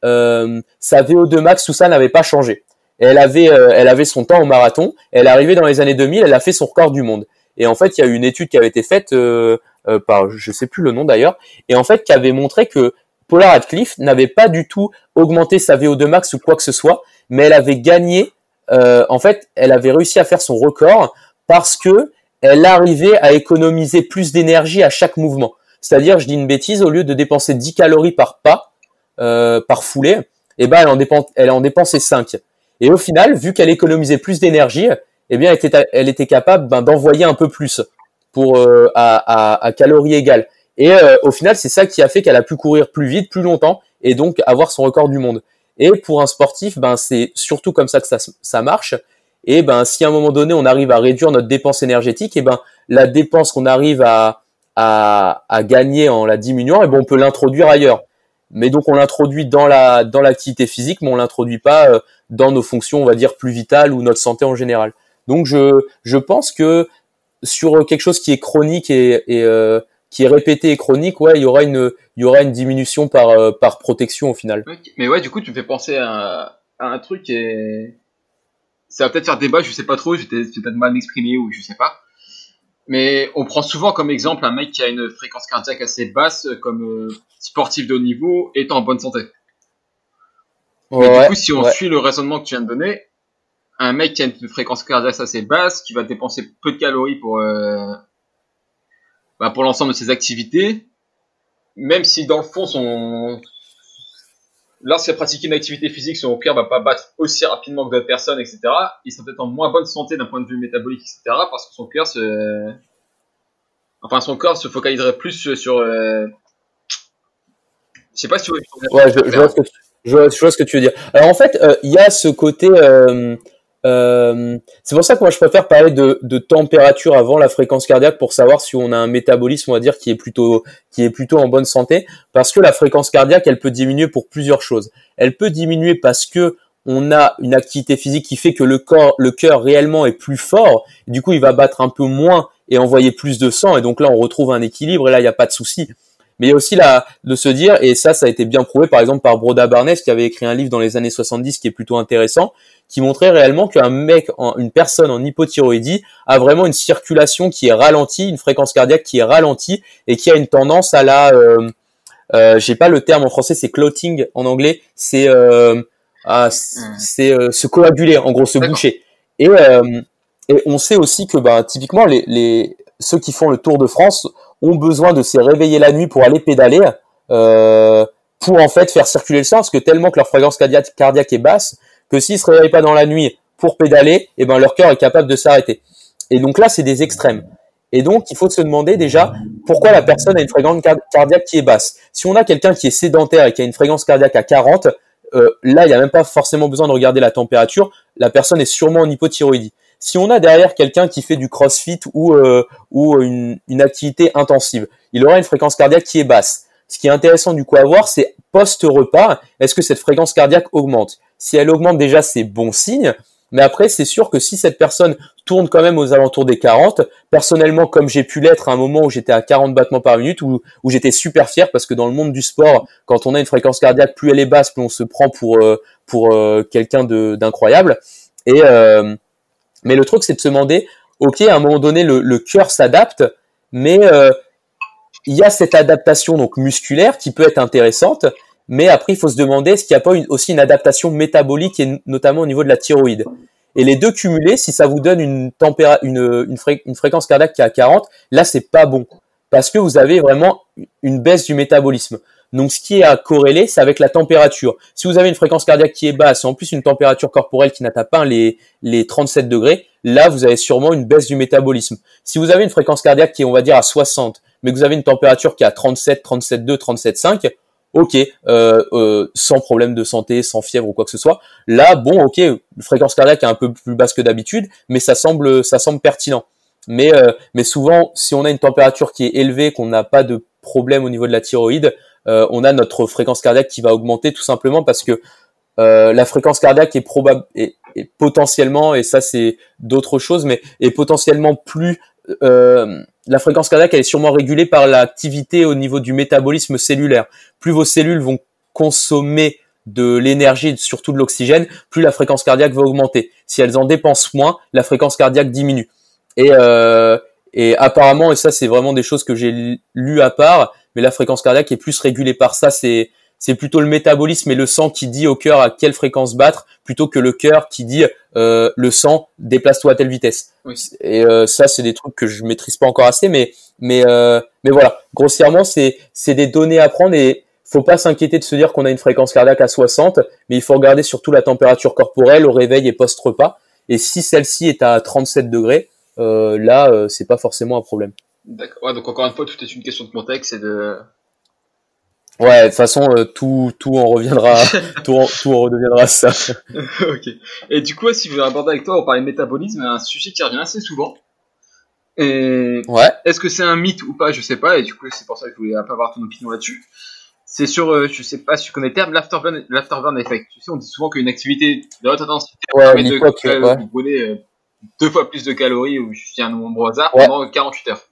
[0.04, 2.64] euh, sa VO2 max, tout ça n'avait pas changé.
[2.98, 4.94] elle avait, euh, elle avait son temps au marathon.
[5.12, 7.26] Elle arrivée dans les années 2000, elle a fait son record du monde.
[7.56, 9.58] Et en fait, il y a eu une étude qui avait été faite euh,
[10.06, 12.92] par, je sais plus le nom d'ailleurs, et en fait qui avait montré que
[13.28, 17.02] Paula Radcliffe n'avait pas du tout augmenté sa VO2 max ou quoi que ce soit,
[17.28, 18.32] mais elle avait gagné.
[18.68, 21.14] en fait, elle avait réussi à faire son record
[21.46, 25.54] parce que elle arrivait à économiser plus d'énergie à chaque mouvement.
[25.80, 28.72] C'est-à-dire, je dis une bêtise, au lieu de dépenser 10 calories par pas,
[29.20, 30.18] euh, par foulée,
[30.58, 32.36] eh ben, elle en, dépense, elle en dépensait 5.
[32.80, 34.88] Et au final, vu qu'elle économisait plus d'énergie,
[35.30, 37.80] eh bien, elle était, elle était capable ben, d'envoyer un peu plus
[38.32, 40.46] pour euh, à, à, calories égales.
[40.76, 43.30] Et euh, au final, c'est ça qui a fait qu'elle a pu courir plus vite,
[43.30, 45.42] plus longtemps, et donc avoir son record du monde.
[45.78, 48.94] Et pour un sportif, ben c'est surtout comme ça que ça marche.
[49.46, 52.42] Et ben, si à un moment donné on arrive à réduire notre dépense énergétique, et
[52.42, 54.42] ben la dépense qu'on arrive à,
[54.74, 58.02] à, à, gagner en la diminuant, et ben on peut l'introduire ailleurs.
[58.50, 62.52] Mais donc on l'introduit dans la dans l'activité physique, mais on l'introduit pas euh, dans
[62.52, 64.92] nos fonctions, on va dire plus vitales ou notre santé en général.
[65.26, 66.88] Donc je je pense que
[67.42, 69.80] sur quelque chose qui est chronique et, et euh,
[70.10, 73.08] qui est répété et chronique, ouais, il y aura une il y aura une diminution
[73.08, 74.64] par euh, par protection au final.
[74.96, 77.94] Mais ouais, du coup, tu me fais penser à, à un truc est
[78.96, 81.52] ça va peut-être faire débat, je sais pas trop, je vais peut-être mal m'exprimer ou
[81.52, 82.00] je sais pas.
[82.88, 86.48] Mais on prend souvent comme exemple un mec qui a une fréquence cardiaque assez basse,
[86.62, 89.20] comme euh, sportif de haut niveau, étant en bonne santé.
[90.90, 93.02] Mais du coup, si on suit le raisonnement que tu viens de donner,
[93.78, 97.16] un mec qui a une fréquence cardiaque assez basse, qui va dépenser peu de calories
[97.16, 97.92] pour euh,
[99.38, 100.86] bah pour l'ensemble de ses activités,
[101.76, 103.42] même si dans le fond son
[104.86, 108.38] lorsqu'il pratique une activité physique, son cœur va pas battre aussi rapidement que d'autres personnes,
[108.38, 108.60] etc.,
[109.04, 111.74] il sera peut-être en moins bonne santé d'un point de vue métabolique, etc., parce que
[111.74, 112.72] son cœur se,
[114.00, 116.28] enfin, son corps se focaliserait plus sur, euh...
[118.14, 118.60] je sais pas si tu vois.
[118.92, 119.70] Ouais, je, je, vois ce que tu,
[120.04, 120.92] je, vois ce que tu veux dire.
[121.12, 123.34] Alors en fait, euh, il y a ce côté, euh,
[123.86, 128.18] euh, c'est pour ça que moi je préfère parler de, température avant la fréquence cardiaque
[128.18, 131.38] pour savoir si on a un métabolisme, on dire, qui est plutôt qui est plutôt
[131.38, 134.90] en bonne santé, parce que la fréquence cardiaque, elle peut diminuer pour plusieurs choses.
[135.16, 139.14] Elle peut diminuer parce que on a une activité physique qui fait que le corps,
[139.18, 140.84] le cœur réellement est plus fort.
[141.08, 143.76] du coup, il va battre un peu moins et envoyer plus de sang.
[143.76, 145.08] Et donc là, on retrouve un équilibre.
[145.08, 145.88] Et là, il n'y a pas de souci.
[146.38, 148.62] Mais il y a aussi la, de se dire, et ça, ça a été bien
[148.64, 151.58] prouvé, par exemple, par Broda Barnes, qui avait écrit un livre dans les années 70
[151.58, 152.52] qui est plutôt intéressant,
[152.88, 157.72] qui montrait réellement qu'un mec, une personne en hypothyroïdie a vraiment une circulation qui est
[157.72, 161.70] ralentie, une fréquence cardiaque qui est ralentie et qui a une tendance à la, euh,
[162.34, 165.82] euh, j'ai pas le terme en français, c'est clotting en anglais, c'est euh,
[166.24, 169.02] ah, c'est euh, se coaguler, en gros se boucher.
[169.38, 170.00] Et, euh,
[170.48, 173.86] et on sait aussi que bah, typiquement les, les ceux qui font le Tour de
[173.86, 174.26] France
[174.62, 176.80] ont besoin de se réveiller la nuit pour aller pédaler.
[177.30, 178.06] Euh,
[178.40, 181.38] pour en fait faire circuler le sang, parce que tellement que leur fréquence cardiaque, est
[181.38, 181.78] basse,
[182.10, 184.96] que s'ils se réveillent pas dans la nuit pour pédaler, eh ben leur cœur est
[184.96, 185.80] capable de s'arrêter.
[186.30, 187.44] Et donc là, c'est des extrêmes.
[187.92, 189.32] Et donc, il faut se demander déjà
[189.66, 190.82] pourquoi la personne a une fréquence
[191.12, 191.96] cardiaque qui est basse.
[192.12, 194.88] Si on a quelqu'un qui est sédentaire et qui a une fréquence cardiaque à 40,
[195.34, 197.90] euh, là, il n'y a même pas forcément besoin de regarder la température.
[198.16, 199.72] La personne est sûrement en hypothyroïdie.
[199.98, 204.30] Si on a derrière quelqu'un qui fait du crossfit ou, euh, ou une, une activité
[204.34, 206.66] intensive, il aura une fréquence cardiaque qui est basse.
[206.88, 210.66] ce qui est intéressant du coup à voir, c'est post-repas, est-ce que cette fréquence cardiaque
[210.72, 211.18] augmente?
[211.38, 213.14] Si elle augmente déjà, c'est bon signe.
[213.52, 217.02] Mais après, c'est sûr que si cette personne tourne quand même aux alentours des 40,
[217.30, 220.42] personnellement, comme j'ai pu l'être à un moment où j'étais à 40 battements par minute,
[220.42, 223.40] où, où j'étais super fier parce que dans le monde du sport, quand on a
[223.40, 226.64] une fréquence cardiaque, plus elle est basse, plus on se prend pour euh, pour euh,
[226.64, 227.98] quelqu'un d'incroyable.
[228.46, 229.14] Et euh,
[229.86, 230.86] mais le truc, c'est de se demander,
[231.20, 233.24] ok, à un moment donné, le, le cœur s'adapte,
[233.72, 234.00] mais
[235.26, 238.26] il y a cette adaptation donc musculaire qui peut être intéressante,
[238.68, 241.80] mais après il faut se demander est-ce qu'il n'y a pas aussi une adaptation métabolique
[241.80, 243.24] et notamment au niveau de la thyroïde.
[243.74, 245.50] Et les deux cumulés, si ça vous donne une,
[246.02, 246.46] une,
[246.86, 249.06] une, fréquence cardiaque qui est à 40, là c'est pas bon
[249.50, 250.62] parce que vous avez vraiment
[251.02, 252.18] une baisse du métabolisme.
[252.52, 254.76] Donc ce qui est à corréler, c'est avec la température.
[254.94, 257.72] Si vous avez une fréquence cardiaque qui est basse et en plus une température corporelle
[257.72, 261.96] qui n'atteint pas les, les 37 degrés, là vous avez sûrement une baisse du métabolisme.
[262.24, 264.78] Si vous avez une fréquence cardiaque qui est on va dire à 60 mais que
[264.78, 267.50] vous avez une température qui est à 37, 37,2, 37,5,
[267.92, 268.16] ok,
[268.48, 271.40] euh, euh, sans problème de santé, sans fièvre ou quoi que ce soit.
[271.66, 272.40] Là, bon, ok,
[272.80, 276.44] fréquence cardiaque est un peu plus basse que d'habitude, mais ça semble, ça semble pertinent.
[276.88, 280.22] Mais, euh, mais souvent, si on a une température qui est élevée, qu'on n'a pas
[280.22, 281.94] de problème au niveau de la thyroïde,
[282.28, 285.20] euh, on a notre fréquence cardiaque qui va augmenter tout simplement parce que
[285.78, 287.76] euh, la fréquence cardiaque est probable et,
[288.18, 292.00] potentiellement, et ça c'est d'autres choses, mais est potentiellement plus
[292.42, 297.26] euh, la fréquence cardiaque elle est sûrement régulée par l'activité au niveau du métabolisme cellulaire.
[297.60, 298.38] Plus vos cellules vont
[298.72, 303.30] consommer de l'énergie, surtout de l'oxygène, plus la fréquence cardiaque va augmenter.
[303.46, 305.88] Si elles en dépensent moins, la fréquence cardiaque diminue.
[306.36, 306.50] Et,
[307.52, 311.12] et apparemment, et ça c'est vraiment des choses que j'ai lu à part, mais la
[311.12, 312.70] fréquence cardiaque est plus régulée par ça.
[312.70, 316.34] C'est c'est plutôt le métabolisme et le sang qui dit au cœur à quelle fréquence
[316.34, 320.54] battre, plutôt que le cœur qui dit euh, le sang déplace-toi à telle vitesse.
[321.02, 324.40] Et euh, ça, c'est des trucs que je maîtrise pas encore assez, mais mais euh,
[324.64, 328.56] mais voilà, grossièrement, c'est c'est des données à prendre et faut pas s'inquiéter de se
[328.56, 331.94] dire qu'on a une fréquence cardiaque à 60, mais il faut regarder surtout la température
[331.94, 333.58] corporelle au réveil et post-repas.
[333.88, 335.88] Et si celle-ci est à 37 degrés,
[336.18, 338.12] euh, là, euh, c'est pas forcément un problème.
[338.46, 338.82] D'accord.
[338.82, 340.98] Ouais, donc encore une fois, tout est une question de contexte et de
[342.38, 344.56] Ouais, de toute façon, euh, tout, tout on reviendra,
[345.04, 346.28] tout, tout on redeviendra ça.
[347.00, 347.28] ok.
[347.70, 350.32] Et du coup, si je veux aborder avec toi, on parlait de métabolisme, un sujet
[350.32, 351.16] qui revient assez souvent.
[352.18, 353.10] Et ouais.
[353.24, 354.32] Est-ce que c'est un mythe ou pas?
[354.32, 354.78] Je sais pas.
[354.78, 356.84] Et du coup, c'est pour ça que je voulais un peu avoir ton opinion là-dessus.
[357.46, 360.46] C'est sur, euh, je sais pas si tu connais le terme, l'afterburn, l'afterburn effect.
[360.52, 364.44] Tu sais, on dit souvent qu'une activité de haute intensité permet de euh, brûler
[365.00, 368.02] deux fois plus de calories, ou je dis un nombre au hasard, pendant 48 heures.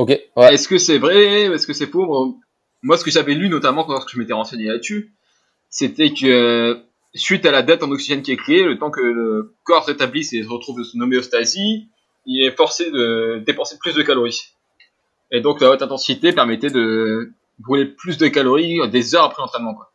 [0.00, 0.18] Ok.
[0.34, 0.54] Ouais.
[0.54, 2.34] Est-ce que c'est vrai Est-ce que c'est faux?
[2.82, 5.12] Moi, ce que j'avais lu, notamment quand je m'étais renseigné là-dessus,
[5.68, 6.80] c'était que
[7.14, 10.32] suite à la dette en oxygène qui est créée, le temps que le corps s'établisse
[10.32, 11.90] et se retrouve son homéostasie,
[12.24, 14.40] il est forcé de dépenser plus de calories.
[15.32, 19.74] Et donc la haute intensité permettait de brûler plus de calories des heures après l'entraînement.
[19.74, 19.92] Quoi.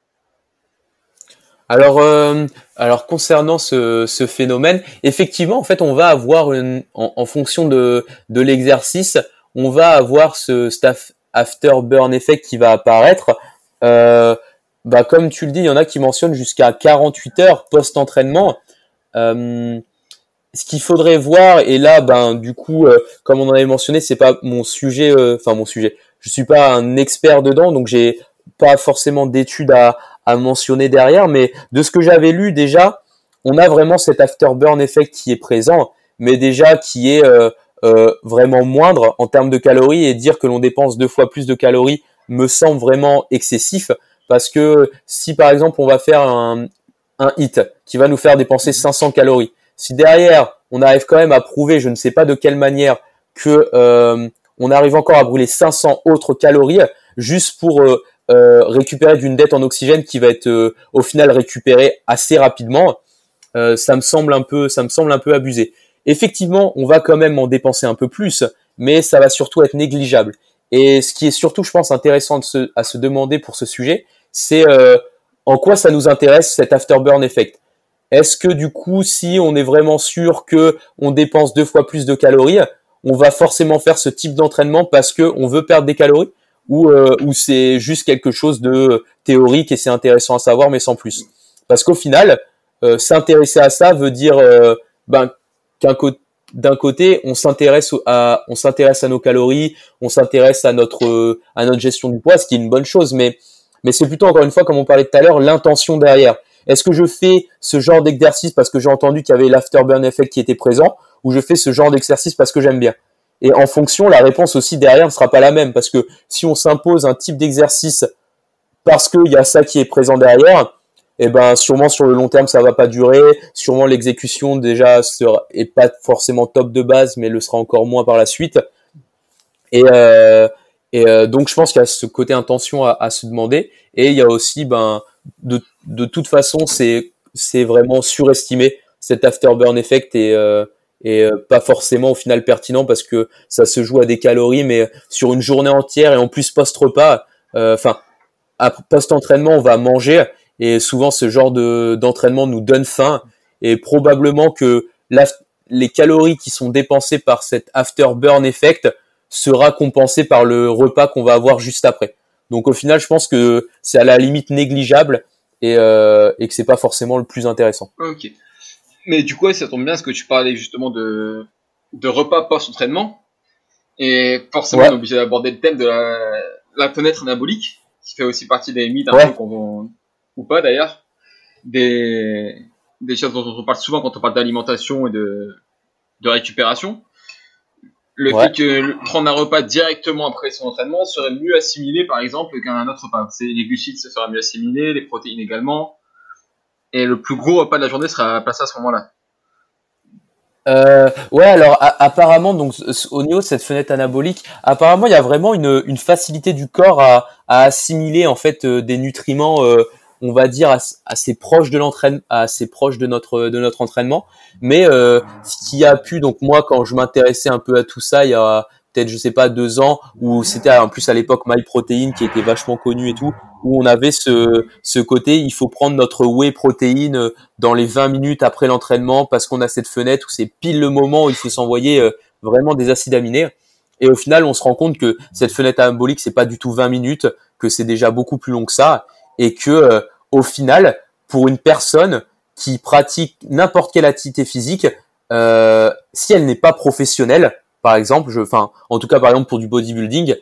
[1.67, 2.45] Alors, euh,
[2.75, 7.67] alors concernant ce, ce, phénomène, effectivement, en fait, on va avoir une, en, en fonction
[7.67, 9.17] de, de l'exercice,
[9.55, 13.37] on va avoir ce staff afterburn effect qui va apparaître.
[13.83, 14.35] Euh,
[14.83, 18.57] bah comme tu le dis, il y en a qui mentionnent jusqu'à 48 heures post-entraînement.
[19.15, 19.79] Euh,
[20.53, 23.99] ce qu'il faudrait voir, et là, ben du coup, euh, comme on en avait mentionné,
[23.99, 25.97] c'est pas mon sujet, enfin mon sujet.
[26.19, 28.19] Je suis pas un expert dedans, donc j'ai
[28.57, 33.01] pas forcément d'études à, à mentionner derrière, mais de ce que j'avais lu déjà,
[33.43, 37.51] on a vraiment cet afterburn effect qui est présent, mais déjà qui est euh,
[38.23, 41.53] vraiment moindre en termes de calories et dire que l'on dépense deux fois plus de
[41.53, 43.91] calories me semble vraiment excessif
[44.27, 46.67] parce que si par exemple on va faire un,
[47.19, 51.31] un hit qui va nous faire dépenser 500 calories, si derrière on arrive quand même
[51.31, 52.97] à prouver, je ne sais pas de quelle manière,
[53.33, 56.79] que euh, on arrive encore à brûler 500 autres calories
[57.17, 62.37] juste pour euh, récupérer d'une dette en oxygène qui va être au final récupérée assez
[62.37, 62.99] rapidement,
[63.53, 65.73] ça me semble un peu, ça me semble un peu abusé.
[66.05, 68.43] Effectivement, on va quand même en dépenser un peu plus,
[68.77, 70.33] mais ça va surtout être négligeable.
[70.71, 72.39] Et ce qui est surtout, je pense, intéressant
[72.75, 74.97] à se demander pour ce sujet, c'est euh,
[75.45, 77.59] en quoi ça nous intéresse cet afterburn effect.
[78.11, 82.05] Est-ce que du coup, si on est vraiment sûr que on dépense deux fois plus
[82.05, 82.59] de calories,
[83.03, 86.31] on va forcément faire ce type d'entraînement parce que on veut perdre des calories?
[86.67, 90.79] Ou, euh, ou c'est juste quelque chose de théorique et c'est intéressant à savoir mais
[90.79, 91.25] sans plus?
[91.67, 92.39] Parce qu'au final,
[92.83, 94.41] euh, s'intéresser à ça veut dire
[95.07, 95.31] ben
[95.81, 101.65] d'un côté, on s'intéresse à, on s'intéresse à nos calories, on s'intéresse à notre, à
[101.65, 103.37] notre gestion du poids, ce qui est une bonne chose, mais,
[103.83, 106.35] mais c'est plutôt encore une fois, comme on parlait tout à l'heure, l'intention derrière.
[106.67, 110.03] Est-ce que je fais ce genre d'exercice parce que j'ai entendu qu'il y avait l'afterburn
[110.03, 112.93] effect qui était présent, ou je fais ce genre d'exercice parce que j'aime bien?
[113.41, 115.73] Et en fonction, la réponse aussi derrière ne sera pas la même.
[115.73, 118.05] Parce que si on s'impose un type d'exercice
[118.83, 120.73] parce qu'il y a ça qui est présent derrière,
[121.19, 123.21] eh ben sûrement sur le long terme ça va pas durer.
[123.53, 125.01] Sûrement l'exécution déjà
[125.51, 128.59] est pas forcément top de base, mais le sera encore moins par la suite.
[129.71, 130.47] Et, euh,
[130.91, 133.71] et euh, donc je pense qu'il y a ce côté intention à, à, se demander.
[133.95, 135.01] Et il y a aussi ben
[135.41, 140.65] de, de toute façon c'est c'est vraiment surestimé cet afterburn effect et euh,
[141.03, 144.63] et euh, pas forcément au final pertinent parce que ça se joue à des calories,
[144.63, 147.99] mais sur une journée entière et en plus post repas, euh, enfin
[148.89, 150.23] post entraînement on va manger
[150.59, 153.21] et souvent ce genre de d'entraînement nous donne faim
[153.61, 154.87] et probablement que
[155.69, 158.93] les calories qui sont dépensées par cet afterburn effect
[159.29, 162.15] sera compensé par le repas qu'on va avoir juste après.
[162.51, 165.25] Donc au final, je pense que c'est à la limite négligeable
[165.61, 167.91] et, euh, et que c'est pas forcément le plus intéressant.
[167.97, 168.31] Ok.
[169.07, 171.45] Mais du coup, ça tombe bien parce que tu parlais justement de,
[171.93, 173.21] de repas post-entraînement.
[173.97, 176.17] Et forcément, on est obligé d'aborder le thème de la,
[176.75, 179.89] la fenêtre anabolique, qui fait aussi partie des mythes peu qu'on
[180.37, 181.03] ou pas d'ailleurs,
[181.63, 182.65] des,
[183.01, 185.55] des choses dont on parle souvent quand on parle d'alimentation et de,
[186.21, 187.01] de récupération.
[188.17, 192.61] Le fait que prendre un repas directement après son entraînement serait mieux assimilé par exemple
[192.61, 193.27] qu'un autre repas.
[193.29, 195.97] C'est les glucides se sera mieux assimilé, les protéines également.
[196.93, 199.11] Et le plus gros repas de la journée sera placé à ce moment-là.
[200.67, 202.73] Euh, ouais, alors apparemment, donc
[203.11, 206.67] au niveau de cette fenêtre anabolique, apparemment il y a vraiment une, une facilité du
[206.69, 209.83] corps à, à assimiler en fait euh, des nutriments euh,
[210.21, 214.25] on va dire assez proche de l'entraînement, assez proche de notre de notre entraînement.
[214.61, 217.99] Mais euh, ce qui a pu, donc moi quand je m'intéressais un peu à tout
[217.99, 221.13] ça, il y a peut-être je sais pas deux ans où c'était en plus à
[221.13, 225.51] l'époque MyProtein qui était vachement connu et tout, où on avait ce ce côté il
[225.51, 229.87] faut prendre notre whey protéine dans les 20 minutes après l'entraînement parce qu'on a cette
[229.87, 232.11] fenêtre où c'est pile le moment où il faut s'envoyer euh,
[232.41, 233.49] vraiment des acides aminés.
[234.01, 236.71] Et au final, on se rend compte que cette fenêtre anabolique, c'est pas du tout
[236.71, 239.07] 20 minutes, que c'est déjà beaucoup plus long que ça,
[239.37, 242.23] et que euh, au final, pour une personne
[242.55, 244.87] qui pratique n'importe quelle activité physique,
[245.31, 249.49] euh, si elle n'est pas professionnelle, par exemple, je, enfin, en tout cas par exemple
[249.49, 250.35] pour du bodybuilding,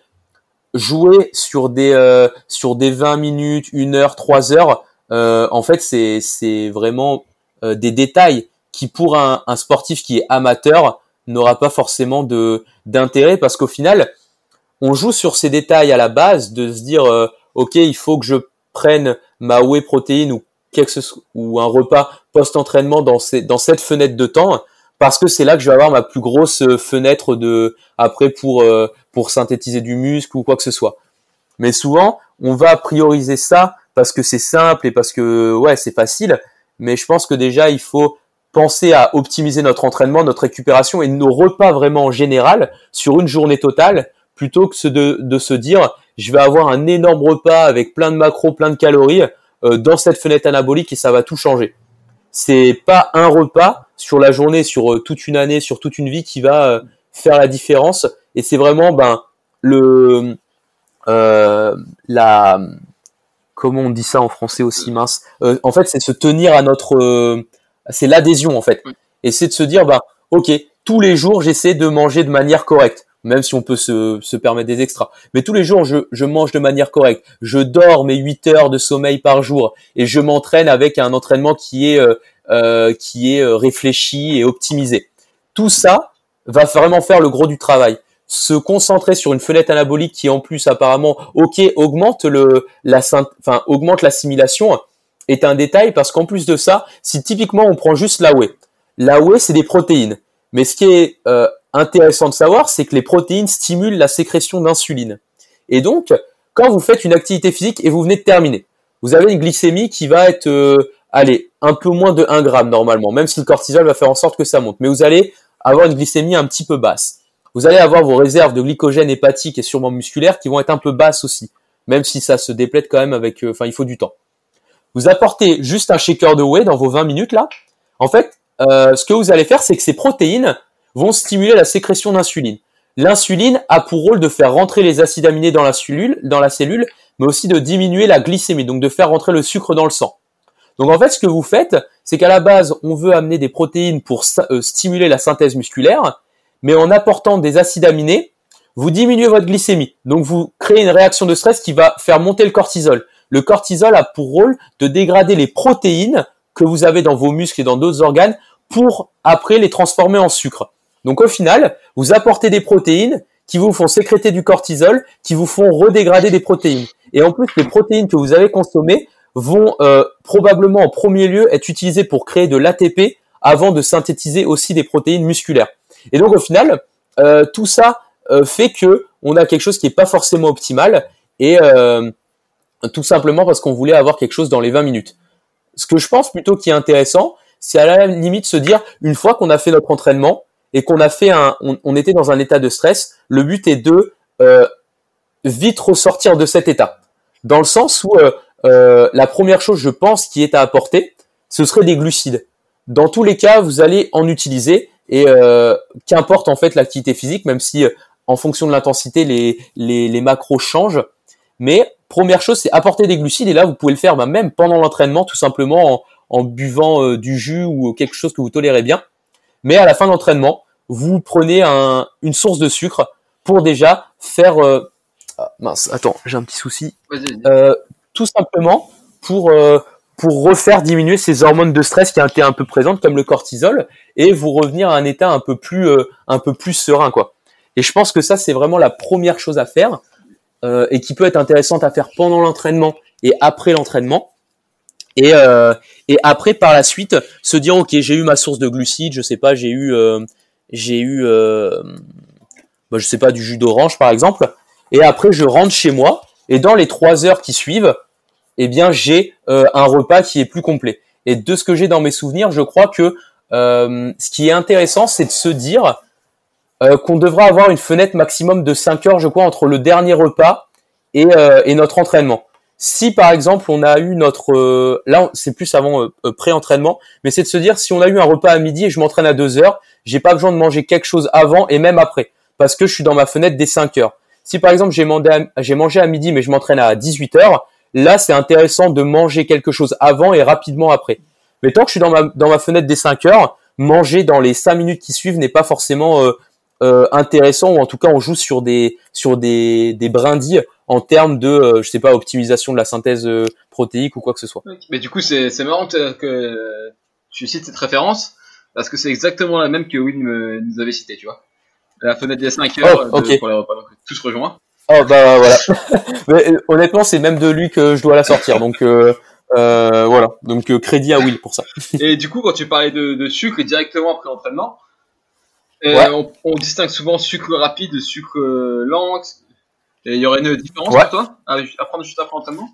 [0.74, 5.82] jouer sur des euh, sur des 20 minutes, 1 heure, 3 heures, euh, en fait
[5.82, 7.26] c'est c'est vraiment
[7.64, 12.66] euh, des détails qui pour un, un sportif qui est amateur n'aura pas forcément de
[12.86, 14.12] d'intérêt parce qu'au final
[14.82, 18.18] on joue sur ces détails à la base de se dire euh, ok il faut
[18.18, 18.36] que je
[18.74, 21.00] prenne ma whey protéine ou quelque
[21.36, 24.64] ou un repas post-entraînement dans, dans cette fenêtre de temps
[25.00, 28.30] parce que c'est là que je vais avoir ma plus grosse euh, fenêtre de après
[28.30, 30.98] pour euh, pour synthétiser du muscle ou quoi que ce soit.
[31.60, 35.94] Mais souvent, on va prioriser ça parce que c'est simple et parce que ouais, c'est
[35.94, 36.42] facile,
[36.80, 38.18] mais je pense que déjà il faut
[38.52, 43.28] penser à optimiser notre entraînement, notre récupération et nos repas vraiment en général sur une
[43.28, 47.94] journée totale plutôt que de, de se dire je vais avoir un énorme repas avec
[47.94, 49.24] plein de macros, plein de calories
[49.64, 51.76] euh, dans cette fenêtre anabolique et ça va tout changer.
[52.32, 56.10] C'est pas un repas sur la journée, sur euh, toute une année, sur toute une
[56.10, 58.08] vie qui va euh, faire la différence.
[58.36, 59.22] Et c'est vraiment ben
[59.62, 60.38] le
[61.06, 62.60] la
[63.56, 65.22] comment on dit ça en français aussi mince.
[65.42, 67.44] en fait, c'est se tenir à notre
[67.90, 68.84] c'est l'adhésion en fait.
[69.24, 70.00] Et c'est de se dire ben
[70.32, 70.52] ok
[70.86, 74.38] tous les jours j'essaie de manger de manière correcte même si on peut se, se
[74.38, 75.10] permettre des extras.
[75.34, 77.26] Mais tous les jours, je, je, mange de manière correcte.
[77.42, 81.56] Je dors mes 8 heures de sommeil par jour et je m'entraîne avec un entraînement
[81.56, 82.16] qui est, euh,
[82.50, 85.10] euh, qui est euh, réfléchi et optimisé.
[85.54, 86.12] Tout ça
[86.46, 87.98] va vraiment faire le gros du travail.
[88.28, 93.62] Se concentrer sur une fenêtre anabolique qui en plus apparemment, ok, augmente le, la, enfin,
[93.68, 94.78] augmente l'assimilation
[95.28, 98.50] est un détail parce qu'en plus de ça, si typiquement on prend juste la whey,
[98.98, 100.18] la whey c'est des protéines.
[100.52, 104.62] Mais ce qui est euh, intéressant de savoir, c'est que les protéines stimulent la sécrétion
[104.62, 105.20] d'insuline.
[105.70, 106.14] Et donc,
[106.54, 108.66] quand vous faites une activité physique et vous venez de terminer,
[109.02, 112.70] vous avez une glycémie qui va être, euh, allez, un peu moins de 1 gramme
[112.70, 114.78] normalement, même si le cortisol va faire en sorte que ça monte.
[114.80, 117.20] Mais vous allez avoir une glycémie un petit peu basse.
[117.54, 120.78] Vous allez avoir vos réserves de glycogène hépatique et sûrement musculaire qui vont être un
[120.78, 121.52] peu basses aussi,
[121.88, 124.14] même si ça se déplète quand même avec, euh, enfin, il faut du temps.
[124.96, 127.50] Vous apportez juste un shaker de whey dans vos 20 minutes là.
[128.00, 130.58] En fait, euh, ce que vous allez faire, c'est que ces protéines
[130.96, 132.58] vont stimuler la sécrétion d'insuline.
[132.96, 136.86] L'insuline a pour rôle de faire rentrer les acides aminés dans la cellule,
[137.20, 140.18] mais aussi de diminuer la glycémie, donc de faire rentrer le sucre dans le sang.
[140.78, 143.50] Donc en fait, ce que vous faites, c'est qu'à la base, on veut amener des
[143.50, 146.22] protéines pour euh, stimuler la synthèse musculaire,
[146.62, 148.34] mais en apportant des acides aminés,
[148.76, 149.96] vous diminuez votre glycémie.
[150.06, 153.06] Donc vous créez une réaction de stress qui va faire monter le cortisol.
[153.30, 157.62] Le cortisol a pour rôle de dégrader les protéines que vous avez dans vos muscles
[157.62, 158.38] et dans d'autres organes
[158.70, 160.72] pour après les transformer en sucre.
[161.06, 165.46] Donc au final, vous apportez des protéines qui vous font sécréter du cortisol, qui vous
[165.46, 166.88] font redégrader des protéines.
[167.12, 171.54] Et en plus, les protéines que vous avez consommées vont euh, probablement en premier lieu
[171.54, 175.68] être utilisées pour créer de l'ATP avant de synthétiser aussi des protéines musculaires.
[176.12, 176.82] Et donc au final,
[177.20, 181.10] euh, tout ça euh, fait que on a quelque chose qui n'est pas forcément optimal
[181.40, 181.58] et
[182.94, 185.16] tout simplement parce qu'on voulait avoir quelque chose dans les 20 minutes.
[185.76, 189.16] Ce que je pense plutôt qui est intéressant, c'est à la limite se dire une
[189.16, 190.44] fois qu'on a fait notre entraînement,
[190.74, 193.76] et qu'on a fait un, on, était dans un état de stress, le but est
[193.76, 194.68] de euh,
[195.44, 197.00] vite ressortir de cet état.
[197.44, 198.32] Dans le sens où euh,
[198.66, 201.16] euh, la première chose, je pense, qui est à apporter,
[201.50, 202.48] ce serait des glucides.
[202.88, 205.26] Dans tous les cas, vous allez en utiliser et
[206.08, 207.86] qu'importe en fait l'activité physique, même si
[208.26, 211.04] en fonction de l'intensité, les, les, les, macros changent.
[211.60, 214.80] Mais première chose, c'est apporter des glucides et là, vous pouvez le faire même pendant
[214.80, 219.04] l'entraînement, tout simplement en, en buvant du jus ou quelque chose que vous tolérez bien.
[219.64, 220.63] Mais à la fin de l'entraînement,
[220.94, 223.12] vous prenez un, une source de sucre
[223.44, 224.64] pour déjà faire...
[224.64, 224.92] Euh,
[225.38, 226.96] ah, mince, attends, j'ai un petit souci.
[227.46, 227.76] Euh,
[228.14, 228.92] tout simplement
[229.22, 229.80] pour, euh,
[230.18, 233.88] pour refaire diminuer ces hormones de stress qui étaient un peu présentes, comme le cortisol,
[234.16, 235.90] et vous revenir à un état un peu plus,
[236.28, 237.12] un peu plus serein.
[237.12, 237.34] quoi.
[237.76, 240.00] Et je pense que ça, c'est vraiment la première chose à faire,
[240.92, 244.34] et qui peut être intéressante à faire pendant l'entraînement et après l'entraînement.
[245.16, 245.74] Et, euh,
[246.08, 249.22] et après, par la suite, se dire, ok, j'ai eu ma source de glucides, je
[249.22, 250.20] sais pas, j'ai eu, euh,
[250.72, 251.82] j'ai eu, euh,
[252.92, 254.54] bah, je sais pas, du jus d'orange par exemple.
[254.92, 257.96] Et après, je rentre chez moi et dans les trois heures qui suivent,
[258.58, 261.00] eh bien, j'ai euh, un repas qui est plus complet.
[261.26, 263.16] Et de ce que j'ai dans mes souvenirs, je crois que
[263.52, 266.02] euh, ce qui est intéressant, c'est de se dire
[267.06, 270.68] qu'on devra avoir une fenêtre maximum de 5 heures, je crois, entre le dernier repas
[271.14, 271.26] et,
[271.64, 272.44] et notre entraînement.
[272.86, 277.00] Si par exemple on a eu notre euh, là c'est plus avant euh, euh, pré-entraînement,
[277.24, 279.00] mais c'est de se dire si on a eu un repas à midi et je
[279.00, 282.32] m'entraîne à 2 heures, j'ai pas besoin de manger quelque chose avant et même après
[282.58, 284.18] parce que je suis dans ma fenêtre des 5 heures.
[284.44, 288.34] Si par exemple j'ai mangé, à, midi mais je m'entraîne à 18 heures, là c'est
[288.34, 291.20] intéressant de manger quelque chose avant et rapidement après.
[291.62, 294.42] Mais tant que je suis dans ma dans ma fenêtre des 5 heures, manger dans
[294.42, 296.34] les 5 minutes qui suivent n'est pas forcément euh,
[297.12, 301.40] intéressant ou en tout cas on joue sur des sur des, des brindilles en termes
[301.40, 304.48] de euh, je sais pas optimisation de la synthèse euh, protéique ou quoi que ce
[304.48, 304.64] soit.
[304.90, 306.92] Mais du coup c'est c'est marrant que
[307.30, 308.36] tu cites cette référence
[308.74, 311.44] parce que c'est exactement la même que Will nous avait cité tu vois.
[312.02, 314.58] La fenêtre des 5 heures oh, pour les repas donc tout se rejoint.
[314.90, 315.58] Oh bah voilà.
[316.28, 319.14] Mais, honnêtement c'est même de lui que je dois la sortir donc euh,
[320.06, 321.64] voilà, donc crédit à Will pour ça.
[322.00, 324.80] Et du coup, quand tu parlais de, de sucre directement après l'entraînement,
[325.84, 329.22] on, on, distingue souvent sucre rapide, sucre lent.
[330.06, 331.38] Et il y aurait une différence pour toi?
[331.46, 332.70] À, prendre juste après l'entraînement?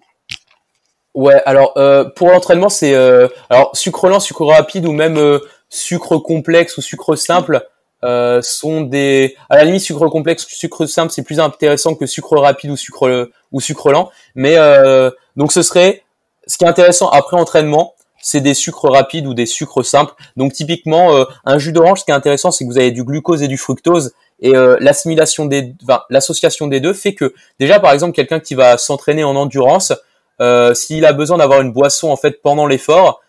[1.16, 5.40] Ouais, alors euh, pour l'entraînement, c'est euh, alors sucre lent, sucre rapide ou même euh,
[5.70, 7.68] sucre complexe ou sucre simple
[8.04, 12.38] euh, sont des à la limite sucre complexe, sucre simple, c'est plus intéressant que sucre
[12.38, 14.12] rapide ou sucre ou sucre lent.
[14.36, 14.56] Mais
[15.36, 16.04] donc ce serait
[16.48, 20.14] ce qui est intéressant après entraînement, c'est des sucres rapides ou des sucres simples.
[20.38, 23.04] Donc typiquement, euh, un jus d'orange, ce qui est intéressant, c'est que vous avez du
[23.04, 25.74] glucose et du fructose, et euh, l'assimilation des,
[26.10, 29.94] l'association des deux fait que déjà, par exemple, quelqu'un qui va s'entraîner en endurance,
[30.42, 33.22] euh, s'il a besoin d'avoir une boisson en fait pendant l'effort,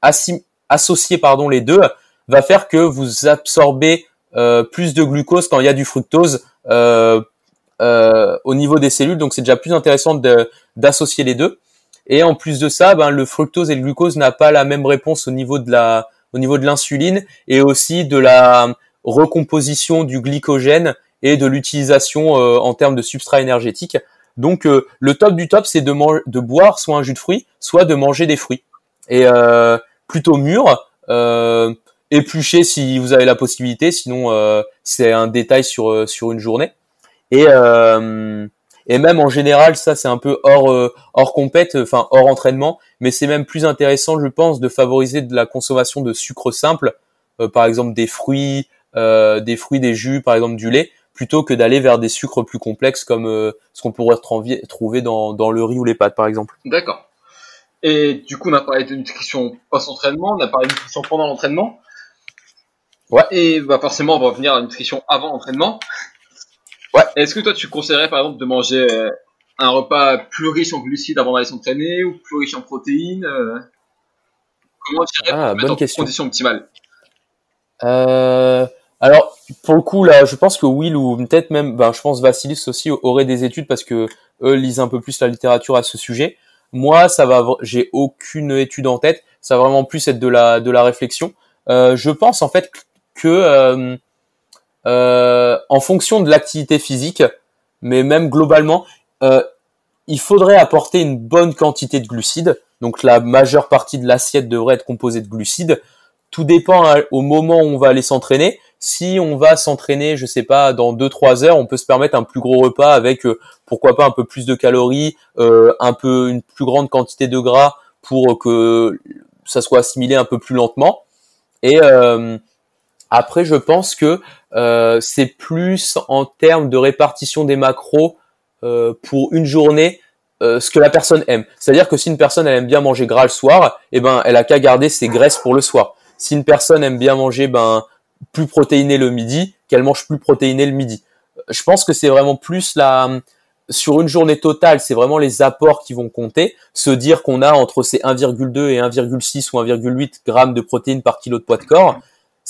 [0.00, 1.80] associer pardon les deux,
[2.28, 4.06] va faire que vous absorbez
[4.72, 9.18] plus de glucose quand il y a du fructose au niveau des cellules.
[9.18, 10.14] Donc c'est déjà plus intéressant
[10.76, 11.58] d'associer les deux.
[12.06, 14.86] Et en plus de ça, ben, le fructose et le glucose n'a pas la même
[14.86, 18.74] réponse au niveau de la, au niveau de l'insuline et aussi de la
[19.04, 23.96] recomposition du glycogène et de l'utilisation euh, en termes de substrat énergétique.
[24.36, 25.94] Donc euh, le top du top, c'est de,
[26.26, 28.64] de boire soit un jus de fruits, soit de manger des fruits.
[29.08, 31.74] Et euh, plutôt mûrs, euh,
[32.10, 36.72] épluchés si vous avez la possibilité, sinon c'est un détail sur, sur une journée.
[37.30, 37.46] Et,
[38.90, 42.80] et même en général, ça c'est un peu hors euh, hors compète, enfin hors entraînement,
[42.98, 46.96] mais c'est même plus intéressant, je pense, de favoriser de la consommation de sucre simple,
[47.40, 51.44] euh, par exemple des fruits, euh, des fruits, des jus, par exemple du lait, plutôt
[51.44, 55.62] que d'aller vers des sucres plus complexes comme ce qu'on pourrait trouver dans, dans le
[55.62, 56.56] riz ou les pâtes, par exemple.
[56.64, 57.08] D'accord.
[57.84, 61.28] Et du coup, on a parlé de nutrition post-entraînement, on a parlé de nutrition pendant
[61.28, 61.78] l'entraînement.
[63.10, 63.22] Ouais.
[63.30, 65.78] Et bah forcément, on va revenir à la nutrition avant l'entraînement.
[66.94, 67.02] Ouais.
[67.16, 69.10] Est-ce que toi, tu conseillerais par exemple de manger euh,
[69.58, 73.58] un repas plus riche en glucides avant d'aller s'entraîner ou plus riche en protéines euh?
[74.86, 76.02] Comment tu dirais ah, bonne en question.
[76.02, 76.66] condition optimale?
[77.84, 78.66] Euh,
[78.98, 82.20] Alors, pour le coup, là, je pense que Will ou peut-être même, ben, je pense
[82.20, 84.06] Vassilis aussi aurait des études parce que
[84.42, 86.36] eux lisent un peu plus la littérature à ce sujet.
[86.72, 89.24] Moi, ça va, j'ai aucune étude en tête.
[89.40, 91.34] Ça va vraiment plus être de la de la réflexion.
[91.68, 92.70] Euh, je pense en fait
[93.14, 93.96] que euh,
[94.84, 97.22] en fonction de l'activité physique,
[97.82, 98.84] mais même globalement,
[99.22, 99.42] euh,
[100.06, 102.60] il faudrait apporter une bonne quantité de glucides.
[102.80, 105.80] Donc la majeure partie de l'assiette devrait être composée de glucides.
[106.30, 108.60] Tout dépend hein, au moment où on va aller s'entraîner.
[108.78, 112.22] Si on va s'entraîner, je sais pas, dans 2-3 heures, on peut se permettre un
[112.22, 116.30] plus gros repas avec euh, pourquoi pas un peu plus de calories, euh, un peu
[116.30, 118.98] une plus grande quantité de gras pour que
[119.44, 121.02] ça soit assimilé un peu plus lentement.
[121.62, 122.38] Et euh,
[123.10, 124.20] après, je pense que
[124.54, 128.16] euh, c'est plus en termes de répartition des macros
[128.62, 130.00] euh, pour une journée
[130.42, 131.44] euh, ce que la personne aime.
[131.58, 134.36] C'est-à-dire que si une personne elle aime bien manger gras le soir, eh ben elle
[134.36, 135.94] a qu'à garder ses graisses pour le soir.
[136.16, 137.84] Si une personne aime bien manger ben
[138.32, 141.02] plus protéiné le midi, qu'elle mange plus protéiné le midi.
[141.48, 143.20] Je pense que c'est vraiment plus la
[143.70, 146.56] sur une journée totale, c'est vraiment les apports qui vont compter.
[146.74, 151.20] Se dire qu'on a entre ces 1,2 et 1,6 ou 1,8 grammes de protéines par
[151.20, 152.00] kilo de poids de corps,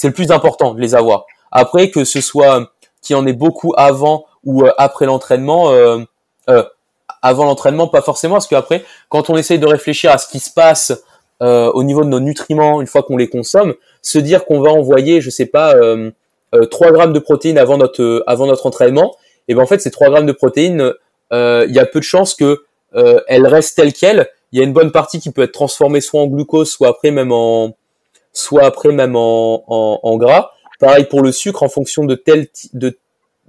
[0.00, 1.26] c'est le plus important de les avoir.
[1.52, 2.70] Après, que ce soit
[3.02, 5.98] qu'il y en ait beaucoup avant ou euh, après l'entraînement, euh,
[6.48, 6.62] euh,
[7.20, 10.50] avant l'entraînement, pas forcément, parce qu'après, quand on essaye de réfléchir à ce qui se
[10.50, 11.04] passe
[11.42, 14.70] euh, au niveau de nos nutriments une fois qu'on les consomme, se dire qu'on va
[14.70, 16.10] envoyer, je sais pas, euh,
[16.70, 19.14] 3 grammes de protéines avant notre avant notre entraînement,
[19.48, 20.94] et ben en fait ces 3 grammes de protéines,
[21.30, 22.64] il y a peu de chances que
[23.28, 24.28] elles restent telles quelles.
[24.52, 27.10] Il y a une bonne partie qui peut être transformée soit en glucose, soit après
[27.10, 27.76] même en
[28.32, 30.50] soit après même en, en, gras.
[30.78, 32.98] Pareil pour le sucre, en fonction de tel de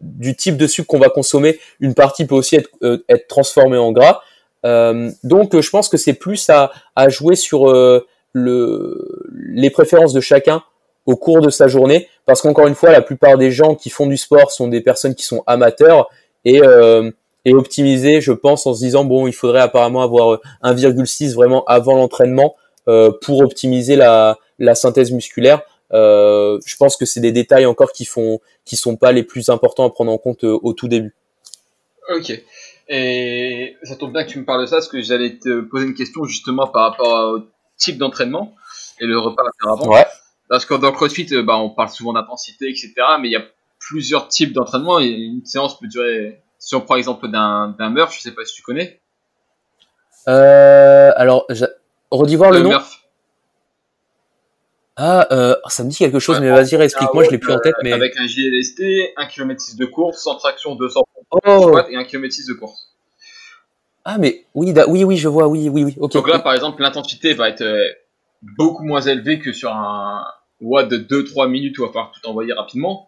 [0.02, 3.78] du type de sucre qu'on va consommer, une partie peut aussi être, euh, être transformée
[3.78, 4.22] en gras.
[4.66, 10.14] Euh, donc je pense que c'est plus à, à jouer sur euh, le, les préférences
[10.14, 10.64] de chacun
[11.06, 14.08] au cours de sa journée, parce qu'encore une fois, la plupart des gens qui font
[14.08, 16.10] du sport sont des personnes qui sont amateurs
[16.46, 16.62] et,
[17.44, 21.96] et optimiser, je pense, en se disant bon, il faudrait apparemment avoir 1,6 vraiment avant
[21.96, 22.56] l'entraînement
[22.86, 25.62] pour optimiser la, la synthèse musculaire.
[25.94, 29.50] Euh, je pense que c'est des détails encore qui font, qui sont pas les plus
[29.50, 31.14] importants à prendre en compte euh, au tout début.
[32.16, 32.32] Ok.
[32.88, 35.86] Et ça tombe bien que tu me parles de ça, parce que j'allais te poser
[35.86, 37.40] une question justement par rapport au
[37.78, 38.54] type d'entraînement
[39.00, 39.88] et le repas à faire avant.
[39.94, 40.06] Ouais.
[40.50, 42.94] Parce que dans CrossFit, euh, bah, on parle souvent d'intensité, etc.
[43.22, 43.44] Mais il y a
[43.80, 45.00] plusieurs types d'entraînement.
[45.00, 48.44] Et Une séance peut durer, si on prend l'exemple d'un d'un Murph, je sais pas
[48.46, 49.00] si tu connais.
[50.28, 51.66] Euh, alors, je-
[52.12, 52.70] redis voir le Euh, nom.
[52.70, 53.01] Murph.
[54.98, 57.60] Ah, euh, ça me dit quelque chose, Ouais, mais vas-y, explique-moi, je l'ai plus en
[57.60, 57.94] tête, mais.
[57.94, 61.02] Avec un JLST, 1 km 6 de course, sans traction 200
[61.46, 62.90] Oh, et 1 km 6 de course.
[64.04, 65.96] ah, mais oui, da- oui, oui, je vois, oui, oui, oui.
[66.10, 67.88] Donc là, par exemple, l'intensité va être euh,
[68.58, 70.26] beaucoup moins élevée que sur un
[70.60, 73.08] WOD de 2-3 minutes où il va falloir tout envoyer rapidement.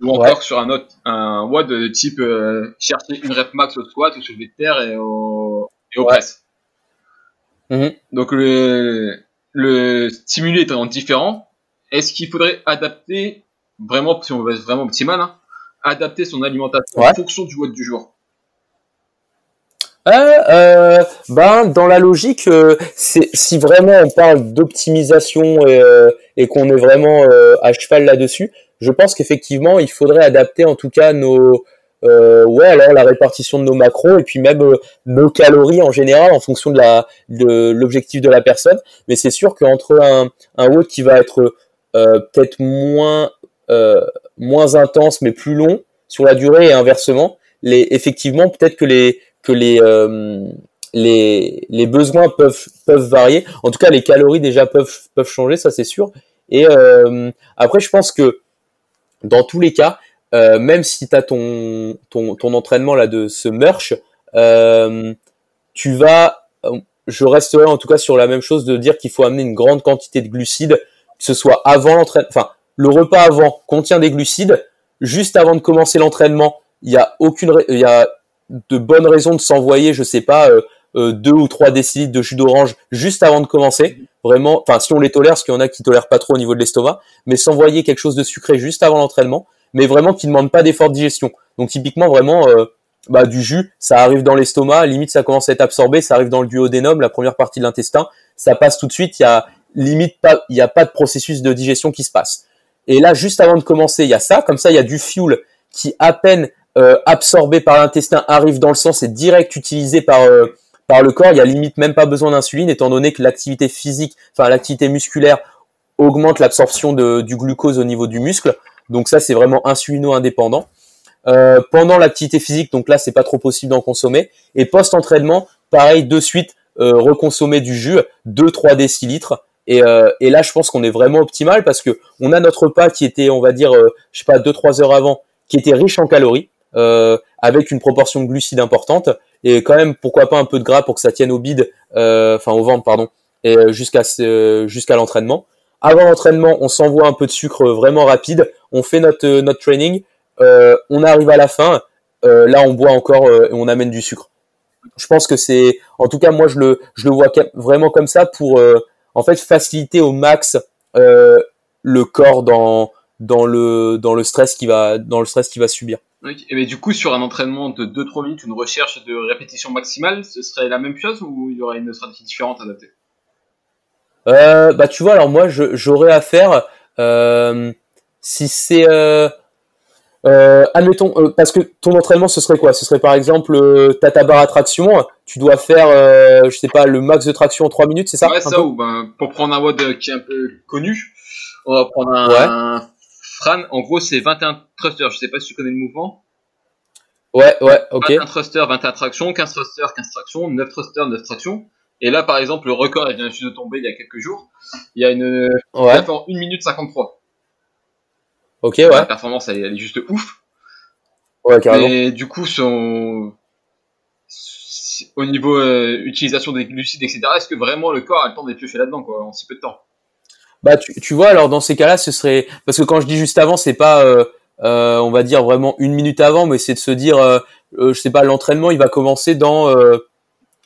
[0.00, 0.40] Ou encore Ouais.
[0.40, 4.22] sur un autre, un WOD de type euh, chercher une rep max au squat, au
[4.22, 6.08] soulevé de terre et au, et au Ouais.
[6.14, 6.44] press.
[7.70, 7.92] Mhm.
[8.12, 9.20] Donc le,
[9.52, 11.48] le stimulé étant différent,
[11.90, 13.44] est-ce qu'il faudrait adapter,
[13.78, 15.36] vraiment, si on veut être vraiment optimal, hein,
[15.82, 17.08] adapter son alimentation Ouais.
[17.08, 18.14] en fonction du WOD du jour?
[20.06, 20.12] Euh,
[20.48, 25.82] euh, ben, dans la logique, euh, c'est si vraiment on parle d'optimisation et,
[26.36, 27.24] et qu'on est vraiment
[27.62, 31.64] à cheval là-dessus, je pense qu'effectivement, il faudrait adapter en tout cas nos,
[32.04, 34.76] euh, ouais, alors la répartition de nos macros et puis même euh,
[35.06, 38.78] nos calories en général en fonction de la de l'objectif de la personne.
[39.08, 41.54] Mais c'est sûr qu'entre un un WOD qui va être
[41.96, 43.30] euh, peut-être moins
[43.70, 44.04] euh,
[44.36, 49.20] moins intense mais plus long sur la durée et inversement, les effectivement peut-être que les
[49.42, 50.44] que les euh,
[50.94, 53.44] les les besoins peuvent peuvent varier.
[53.62, 56.12] En tout cas, les calories déjà peuvent peuvent changer, ça c'est sûr.
[56.48, 58.40] Et euh, après, je pense que
[59.24, 59.98] dans tous les cas,
[60.34, 63.94] euh, même si tu as ton, ton ton entraînement là de ce merch,
[64.34, 65.14] euh,
[65.74, 66.48] tu vas,
[67.06, 69.54] je resterai en tout cas sur la même chose de dire qu'il faut amener une
[69.54, 70.76] grande quantité de glucides,
[71.18, 74.64] que ce soit avant l'entraînement, enfin le repas avant contient des glucides.
[75.00, 78.08] Juste avant de commencer l'entraînement, il y a aucune, il y a
[78.50, 80.62] de bonnes raisons de s'envoyer, je sais pas, euh,
[80.96, 83.98] euh, deux ou trois décilitres de jus d'orange juste avant de commencer.
[84.24, 86.34] Vraiment, enfin si on les tolère, parce qu'il y en a qui tolèrent pas trop
[86.34, 90.14] au niveau de l'estomac, mais s'envoyer quelque chose de sucré juste avant l'entraînement, mais vraiment
[90.14, 91.30] qui ne demande pas d'effort de digestion.
[91.58, 92.66] Donc typiquement vraiment euh,
[93.08, 96.28] bah, du jus, ça arrive dans l'estomac, limite ça commence à être absorbé, ça arrive
[96.28, 98.06] dans le duodénum, la première partie de l'intestin,
[98.36, 100.90] ça passe tout de suite, il y a limite pas, il y a pas de
[100.90, 102.44] processus de digestion qui se passe.
[102.86, 104.82] Et là, juste avant de commencer, il y a ça, comme ça il y a
[104.82, 105.38] du fuel
[105.70, 110.22] qui à peine euh, absorbé par l'intestin arrive dans le sang, c'est direct utilisé par
[110.22, 110.46] euh,
[110.86, 111.32] par le corps.
[111.32, 114.88] Il y a limite même pas besoin d'insuline, étant donné que l'activité physique, enfin l'activité
[114.88, 115.38] musculaire
[115.98, 118.56] augmente l'absorption de- du glucose au niveau du muscle.
[118.88, 120.68] Donc ça, c'est vraiment insulino-indépendant.
[121.26, 124.30] Euh, pendant l'activité physique, donc là, c'est pas trop possible d'en consommer.
[124.54, 129.44] Et post-entraînement, pareil, de suite, euh, reconsommer du jus, 2-3 décilitres.
[129.66, 132.64] Et, euh, et là, je pense qu'on est vraiment optimal parce que on a notre
[132.64, 135.56] repas qui était, on va dire, euh, je sais pas, deux trois heures avant, qui
[135.56, 136.50] était riche en calories,
[137.40, 139.08] avec une proportion de glucides importante
[139.42, 141.68] et quand même, pourquoi pas un peu de gras pour que ça tienne au bide,
[141.92, 143.08] enfin au ventre, pardon,
[143.42, 144.02] et jusqu'à
[144.66, 145.46] jusqu'à l'entraînement.
[145.80, 150.02] Avant l'entraînement, on s'envoie un peu de sucre vraiment rapide, on fait notre notre training,
[150.40, 151.82] on arrive à la fin,
[152.22, 154.30] là on boit encore et on amène du sucre.
[154.96, 158.08] Je pense que c'est, en tout cas moi je le je le vois vraiment comme
[158.08, 158.60] ça pour
[159.18, 160.56] en fait faciliter au max
[160.96, 161.40] euh,
[161.82, 165.68] le corps dans dans le dans le stress qui va dans le stress qui va
[165.68, 165.98] subir.
[166.24, 170.24] Et mais du coup sur un entraînement de 2-3 minutes, une recherche de répétition maximale,
[170.24, 172.90] ce serait la même chose ou il y aurait une stratégie différente adaptée
[174.28, 176.62] euh, Bah tu vois alors moi j'aurais à faire
[176.98, 177.72] euh,
[178.20, 179.28] si c'est euh,
[180.26, 182.72] euh, admettons, euh, parce que ton entraînement, ce serait quoi?
[182.72, 185.88] Ce serait par exemple, t'as ta barre à traction, tu dois faire,
[186.50, 188.28] je sais pas, le max de traction en 3 minutes, c'est ça?
[188.28, 191.14] Ouais, ça, ou ben, pour prendre un WOD qui est un peu connu,
[191.66, 192.88] on va prendre un,
[193.40, 196.24] Fran, en gros, c'est 21 thrusters, je sais pas si tu connais le mouvement.
[197.32, 198.10] Ouais, ouais, ok.
[198.10, 201.66] 21 thrusters, 21 tractions, 15 thrusters, 15 tractions, 9 thrusters, 9 tractions.
[202.00, 204.18] Et là, par exemple, le record, il vient juste de tomber il y a quelques
[204.18, 204.48] jours.
[204.94, 205.94] Il y a une, ouais.
[205.94, 207.20] il a fait en 1 minute 53.
[208.62, 208.88] Ok, ouais.
[208.88, 210.42] La performance, elle, elle, est juste ouf.
[211.44, 211.86] Ouais, carrément.
[211.86, 213.32] Et du coup, son...
[215.16, 218.44] au niveau euh, utilisation des glucides, etc., est-ce que vraiment le corps a le temps
[218.44, 219.80] d'épiocher là-dedans, quoi, en si peu de temps?
[220.62, 223.16] Bah, tu, tu vois, alors dans ces cas-là, ce serait parce que quand je dis
[223.16, 224.24] juste avant, c'est pas, euh,
[224.62, 227.16] euh, on va dire vraiment une minute avant, mais c'est de se dire,
[227.78, 229.72] je sais pas, l'entraînement, il va commencer dans,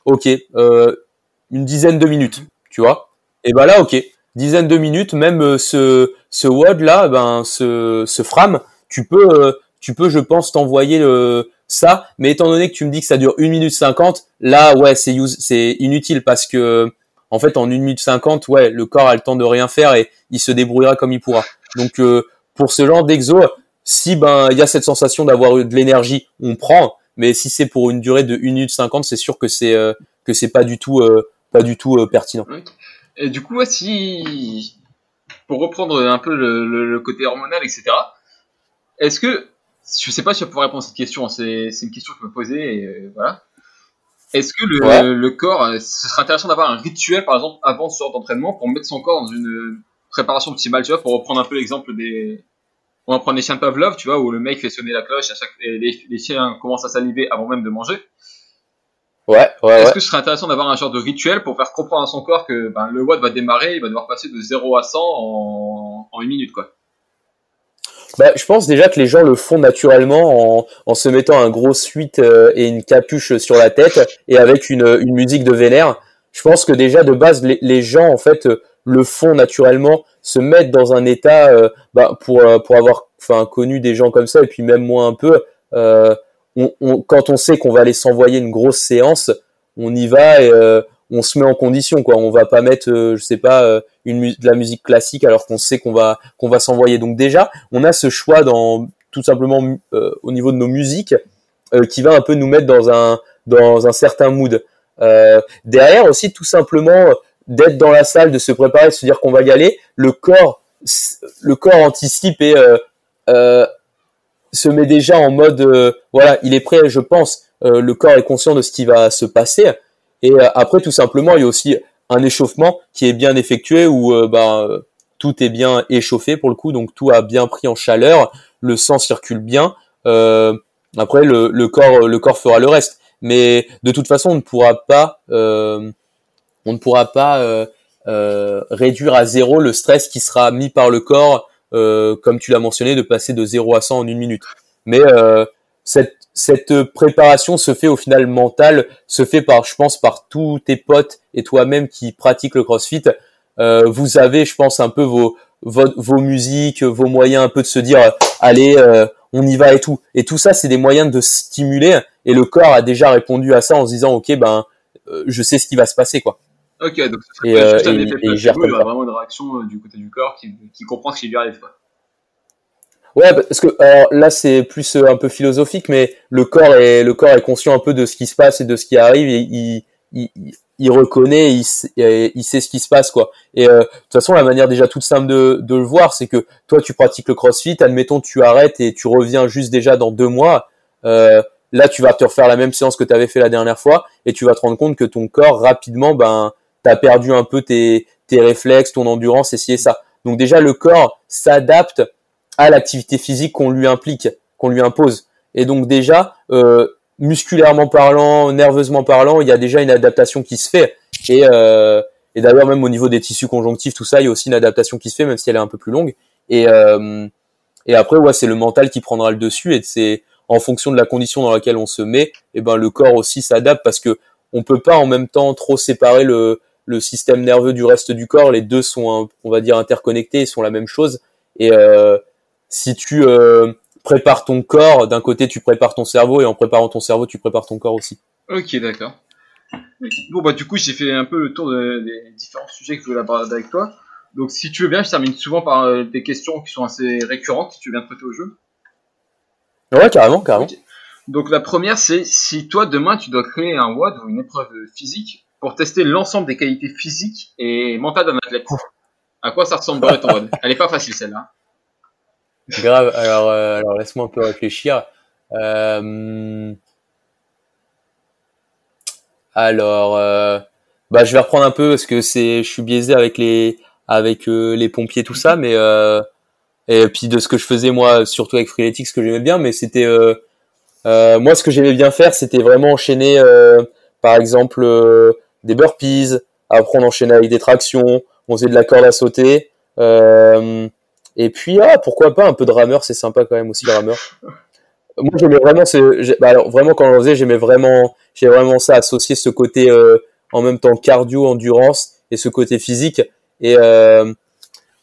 [0.06, 0.28] ok,
[1.52, 3.10] une dizaine de minutes, tu vois.
[3.44, 3.96] Et bah là, ok,
[4.34, 9.94] dizaine de minutes, même ce ce WOD là, ben ce ce frame, tu peux tu
[9.94, 13.16] peux, je pense, t'envoyer le ça, mais étant donné que tu me dis que ça
[13.18, 16.90] dure 1 minute 50, là, ouais, c'est c'est inutile parce que,
[17.30, 19.94] en fait, en 1 minute 50, ouais, le corps a le temps de rien faire
[19.94, 21.44] et il se débrouillera comme il pourra.
[21.76, 22.22] Donc, euh,
[22.54, 23.40] pour ce genre d'exo,
[23.84, 27.66] si ben il y a cette sensation d'avoir de l'énergie, on prend, mais si c'est
[27.66, 29.94] pour une durée de 1 minute 50, c'est sûr que c'est euh,
[30.24, 32.46] que c'est pas du tout euh, pas du tout pertinent.
[33.16, 34.78] Et du coup, si
[35.46, 37.84] pour reprendre un peu le, le, le côté hormonal, etc.
[38.98, 39.48] Est-ce que
[40.00, 42.26] je sais pas si je pourrais répondre à cette question, c'est une question que je
[42.26, 43.42] me posais, et euh, voilà.
[44.32, 45.02] Est-ce que le, ouais.
[45.02, 48.54] le, corps, euh, ce serait intéressant d'avoir un rituel, par exemple, avant ce genre d'entraînement,
[48.54, 51.94] pour mettre son corps dans une préparation optimale, tu vois, pour reprendre un peu l'exemple
[51.94, 52.44] des...
[53.06, 55.02] On va prendre les chiens de Pavlov, tu vois, où le mec fait sonner la
[55.02, 55.50] cloche, à chaque...
[55.60, 58.00] et les, les chiens commencent à saliver avant même de manger.
[59.28, 59.72] Ouais, ouais.
[59.74, 59.92] Est-ce ouais.
[59.92, 62.46] que ce serait intéressant d'avoir un genre de rituel pour faire comprendre à son corps
[62.46, 66.08] que ben, le watt va démarrer, il va devoir passer de 0 à 100 en,
[66.10, 66.72] en une minute, quoi?
[68.18, 71.48] Bah, je pense déjà que les gens le font naturellement en, en se mettant un
[71.48, 75.52] gros suite euh, et une capuche sur la tête et avec une, une musique de
[75.52, 75.98] vénère.
[76.32, 78.46] Je pense que déjà de base les, les gens en fait
[78.84, 83.46] le font naturellement, se mettent dans un état euh, bah, pour euh, pour avoir enfin
[83.46, 85.42] connu des gens comme ça et puis même moi un peu.
[86.58, 89.30] Euh, on, on, quand on sait qu'on va aller s'envoyer une grosse séance,
[89.76, 90.50] on y va et
[91.10, 92.16] on se met en condition quoi.
[92.16, 95.78] On va pas mettre je sais pas une de la musique classique alors qu'on sait
[95.78, 96.98] qu'on va qu'on va s'envoyer.
[96.98, 101.14] Donc déjà, on a ce choix dans tout simplement euh, au niveau de nos musiques
[101.74, 104.64] euh, qui va un peu nous mettre dans un dans un certain mood.
[105.00, 107.12] Euh, derrière aussi tout simplement
[107.46, 109.78] d'être dans la salle, de se préparer, de se dire qu'on va y aller.
[109.94, 110.62] Le corps
[111.42, 112.56] le corps anticipe et
[114.52, 117.44] se met déjà en mode voilà, il est prêt, je pense.
[117.62, 119.72] le corps est conscient de ce qui va se passer.
[120.22, 121.76] Et après tout simplement, il y a aussi
[122.12, 124.68] un échauffement qui est bien effectué où euh, bah,
[125.18, 128.76] tout est bien échauffé pour le coup, donc tout a bien pris en chaleur, le
[128.76, 129.74] sang circule bien.
[130.06, 130.56] Euh,
[130.98, 132.98] après, le, le, corps, le corps fera le reste.
[133.22, 135.90] Mais de toute façon, on ne pourra pas, euh,
[136.66, 137.66] on ne pourra pas euh,
[138.08, 142.50] euh, réduire à zéro le stress qui sera mis par le corps, euh, comme tu
[142.50, 144.42] l'as mentionné, de passer de 0 à 100 en une minute.
[144.86, 145.00] Mais
[145.84, 150.60] cette, cette préparation se fait au final mentale, se fait par, je pense, par tous
[150.60, 153.02] tes potes et toi-même qui pratiquent le CrossFit.
[153.58, 157.62] Euh, vous avez, je pense, un peu vos, vos, vos musiques, vos moyens un peu
[157.62, 157.98] de se dire,
[158.40, 160.00] allez, euh, on y va et tout.
[160.14, 162.00] Et tout ça, c'est des moyens de stimuler.
[162.24, 164.64] Et le corps a déjà répondu à ça en se disant, ok, ben,
[165.08, 166.38] euh, je sais ce qui va se passer, quoi.
[166.82, 169.98] Ok, donc c'est juste un effet placebo, il y aura vraiment une réaction du côté
[169.98, 171.76] du corps qui, qui comprend ce qui lui arrive, quoi.
[173.14, 177.12] Ouais, parce que alors là c'est plus un peu philosophique, mais le corps est le
[177.12, 179.28] corps est conscient un peu de ce qui se passe et de ce qui arrive.
[179.28, 180.30] Et il, il,
[180.78, 181.64] il reconnaît, il,
[182.34, 183.30] il sait ce qui se passe quoi.
[183.52, 186.26] Et euh, de toute façon, la manière déjà toute simple de, de le voir, c'est
[186.26, 190.10] que toi tu pratiques le CrossFit, admettons tu arrêtes et tu reviens juste déjà dans
[190.10, 190.68] deux mois.
[191.04, 193.78] Euh, là, tu vas te refaire la même séance que tu avais fait la dernière
[193.78, 196.52] fois et tu vas te rendre compte que ton corps rapidement, ben,
[196.82, 200.00] t'as perdu un peu tes tes réflexes, ton endurance, essayer ça.
[200.24, 202.02] Donc déjà, le corps s'adapte
[202.56, 205.28] à l'activité physique qu'on lui implique, qu'on lui impose.
[205.54, 206.86] Et donc déjà, euh,
[207.18, 210.96] musculairement parlant, nerveusement parlant, il y a déjà une adaptation qui se fait.
[211.28, 212.02] Et, euh,
[212.34, 214.54] et d'ailleurs, même au niveau des tissus conjonctifs, tout ça, il y a aussi une
[214.54, 216.14] adaptation qui se fait, même si elle est un peu plus longue.
[216.48, 217.26] Et, euh,
[217.86, 219.74] et après, ouais, c'est le mental qui prendra le dessus.
[219.74, 222.90] Et c'est en fonction de la condition dans laquelle on se met, et ben le
[222.90, 224.18] corps aussi s'adapte parce que
[224.52, 228.26] on peut pas en même temps trop séparer le, le système nerveux du reste du
[228.26, 228.50] corps.
[228.50, 231.20] Les deux sont, on va dire, interconnectés, sont la même chose.
[231.58, 232.18] Et euh,
[232.68, 233.72] si tu euh,
[234.02, 237.38] prépares ton corps, d'un côté tu prépares ton cerveau, et en préparant ton cerveau, tu
[237.38, 238.18] prépares ton corps aussi.
[238.48, 239.18] Ok, d'accord.
[240.30, 243.06] Bon, bah, du coup, j'ai fait un peu le tour des différents sujets que je
[243.06, 243.94] voulais aborder avec toi.
[244.34, 247.20] Donc, si tu veux bien, je termine souvent par euh, des questions qui sont assez
[247.24, 248.56] récurrentes, si tu veux bien prêter au jeu.
[249.92, 250.68] Ouais, carrément, carrément.
[251.28, 254.70] Donc, la première, c'est si toi, demain, tu dois créer un WOD ou une épreuve
[254.96, 258.66] physique pour tester l'ensemble des qualités physiques et mentales d'un athlète.
[259.42, 261.52] À quoi ça ressemblerait ton WOD Elle est pas facile, celle-là.
[262.68, 265.04] Grave, alors, euh, laisse-moi un peu réfléchir.
[265.52, 266.74] Euh...
[269.54, 270.58] Alors, euh,
[271.12, 274.88] bah, je vais reprendre un peu parce que je suis biaisé avec les, avec les
[274.88, 275.74] pompiers tout ça, mais
[276.88, 279.58] et puis de ce que je faisais moi, surtout avec Freeletics, ce que j'aimais bien,
[279.58, 280.08] mais c'était
[281.04, 283.40] moi ce que j'aimais bien faire, c'était vraiment enchaîner,
[284.22, 284.84] par exemple
[285.64, 286.38] des burpees,
[286.68, 289.70] après on enchaînait avec des tractions, on faisait de la corde à sauter.
[289.98, 293.92] et puis ah pourquoi pas un peu de rameur, c'est sympa quand même aussi le
[293.92, 294.18] rameur
[295.18, 298.94] moi j'aimais vraiment ce bah, alors vraiment quand on faisait j'aimais vraiment j'ai vraiment ça
[298.94, 300.18] associé ce côté euh,
[300.52, 303.20] en même temps cardio endurance et ce côté physique
[303.60, 304.32] et euh,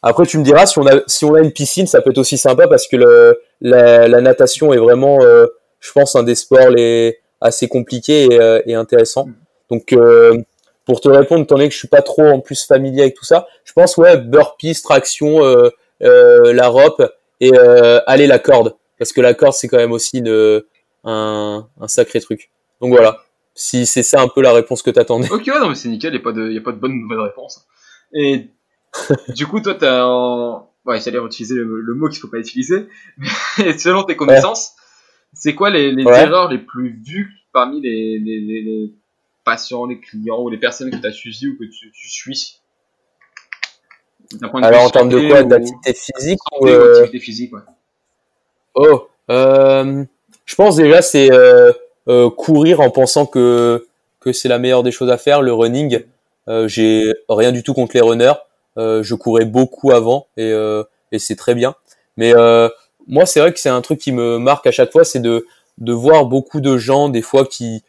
[0.02, 2.18] après tu me diras si on a si on a une piscine ça peut être
[2.18, 5.46] aussi sympa parce que le, la, la natation est vraiment euh,
[5.78, 9.28] je pense un des sports les assez compliqués et, euh, et intéressants
[9.70, 10.36] donc euh,
[10.90, 13.24] pour te répondre étant donné que je suis pas trop en plus familier avec tout
[13.24, 15.40] ça je pense ouais burpees traction
[16.00, 17.02] la rope
[17.40, 17.56] et
[18.06, 20.62] aller la corde parce que la corde c'est quand même aussi une,
[21.04, 22.50] un, un sacré truc.
[22.80, 23.18] Donc voilà,
[23.54, 25.30] si c'est ça un peu la réponse que t'attendais.
[25.30, 26.78] Ok, ouais, non, mais c'est nickel, il n'y a, pas de, y a pas de
[26.78, 27.66] bonne ou mauvaise réponse.
[28.12, 28.48] Et
[29.34, 30.66] du coup, toi, t'as un...
[30.86, 32.88] Ouais, j'allais utiliser le, le, mot qu'il faut pas utiliser,
[33.58, 35.28] mais selon tes connaissances, ouais.
[35.34, 36.22] c'est quoi les, les ouais.
[36.22, 38.94] erreurs les plus vues parmi les, les, les, les,
[39.44, 42.60] patients, les clients ou les personnes que tu as suivies ou que tu, tu suis
[44.62, 45.42] Alors en termes de quoi?
[45.42, 47.06] D'activité physique ou euh...
[47.06, 47.62] physique, ouais.
[48.74, 50.04] Oh, euh,
[50.44, 51.72] je pense déjà c'est euh,
[52.08, 53.86] euh, courir en pensant que
[54.20, 56.04] que c'est la meilleure des choses à faire, le running.
[56.48, 58.34] Euh, j'ai rien du tout contre les runners.
[58.76, 61.74] Euh, je courais beaucoup avant et, euh, et c'est très bien.
[62.16, 62.32] Mais
[63.06, 65.46] moi, c'est vrai que c'est un truc qui me marque à chaque fois, c'est de
[65.78, 67.82] de voir beaucoup de gens des fois qui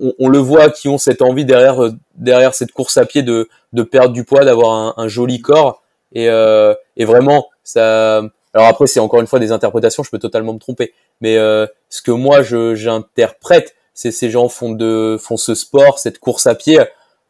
[0.00, 1.78] on, on, le voit qui ont cette envie derrière
[2.14, 5.82] derrière cette course à pied de de perdre du poids, d'avoir un, un, joli corps
[6.12, 8.22] et et vraiment ça
[8.54, 10.92] alors après, c'est encore une fois des interprétations, je peux totalement me tromper.
[11.20, 16.18] Mais euh, ce que moi j'interprète, c'est ces gens font de font ce sport, cette
[16.18, 16.80] course à pied,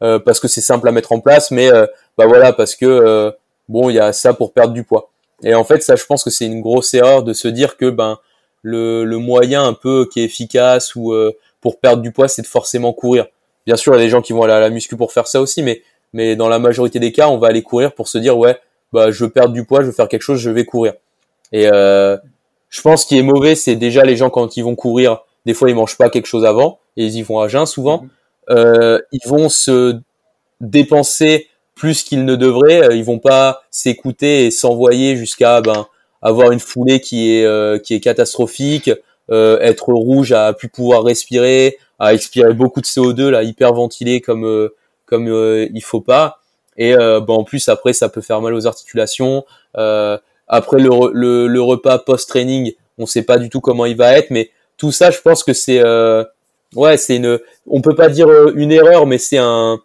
[0.02, 2.86] euh, parce que c'est simple à mettre en place, mais euh, bah voilà, parce que
[2.86, 3.30] euh,
[3.68, 5.10] bon, il y a ça pour perdre du poids.
[5.42, 7.90] Et en fait, ça, je pense que c'est une grosse erreur de se dire que
[7.90, 8.18] ben
[8.62, 12.42] le, le moyen un peu qui est efficace ou euh, pour perdre du poids, c'est
[12.42, 13.26] de forcément courir.
[13.66, 15.26] Bien sûr, il y a des gens qui vont aller à la muscu pour faire
[15.26, 15.82] ça aussi, mais
[16.14, 18.58] mais dans la majorité des cas, on va aller courir pour se dire ouais,
[18.92, 20.94] bah je veux perdre du poids, je veux faire quelque chose, je vais courir.
[21.52, 22.16] Et euh,
[22.70, 25.68] je pense qu'il est mauvais, c'est déjà les gens quand ils vont courir, des fois
[25.68, 28.02] ils mangent pas quelque chose avant et ils y vont à jeun souvent.
[28.02, 28.08] Mhm.
[28.50, 30.00] Euh, ils vont se
[30.60, 32.96] dépenser plus qu'ils ne devraient.
[32.96, 35.86] Ils vont pas s'écouter et s'envoyer jusqu'à ben
[36.20, 38.96] avoir une foulée qui est euh, qui est catastrophique, euh,
[39.30, 44.74] être rouge à plus pouvoir respirer, à expirer beaucoup de CO2 là, hyperventilé comme euh,
[45.06, 46.40] comme euh, il faut pas.
[46.76, 49.44] Et ben en plus après ça peut faire mal aux articulations.
[49.76, 50.16] Euh,
[50.46, 54.30] après le, le, le repas post-training, on sait pas du tout comment il va être,
[54.30, 56.24] mais tout ça, je pense que c'est euh,
[56.74, 59.80] ouais, c'est une, on peut pas dire euh, une erreur, mais c'est un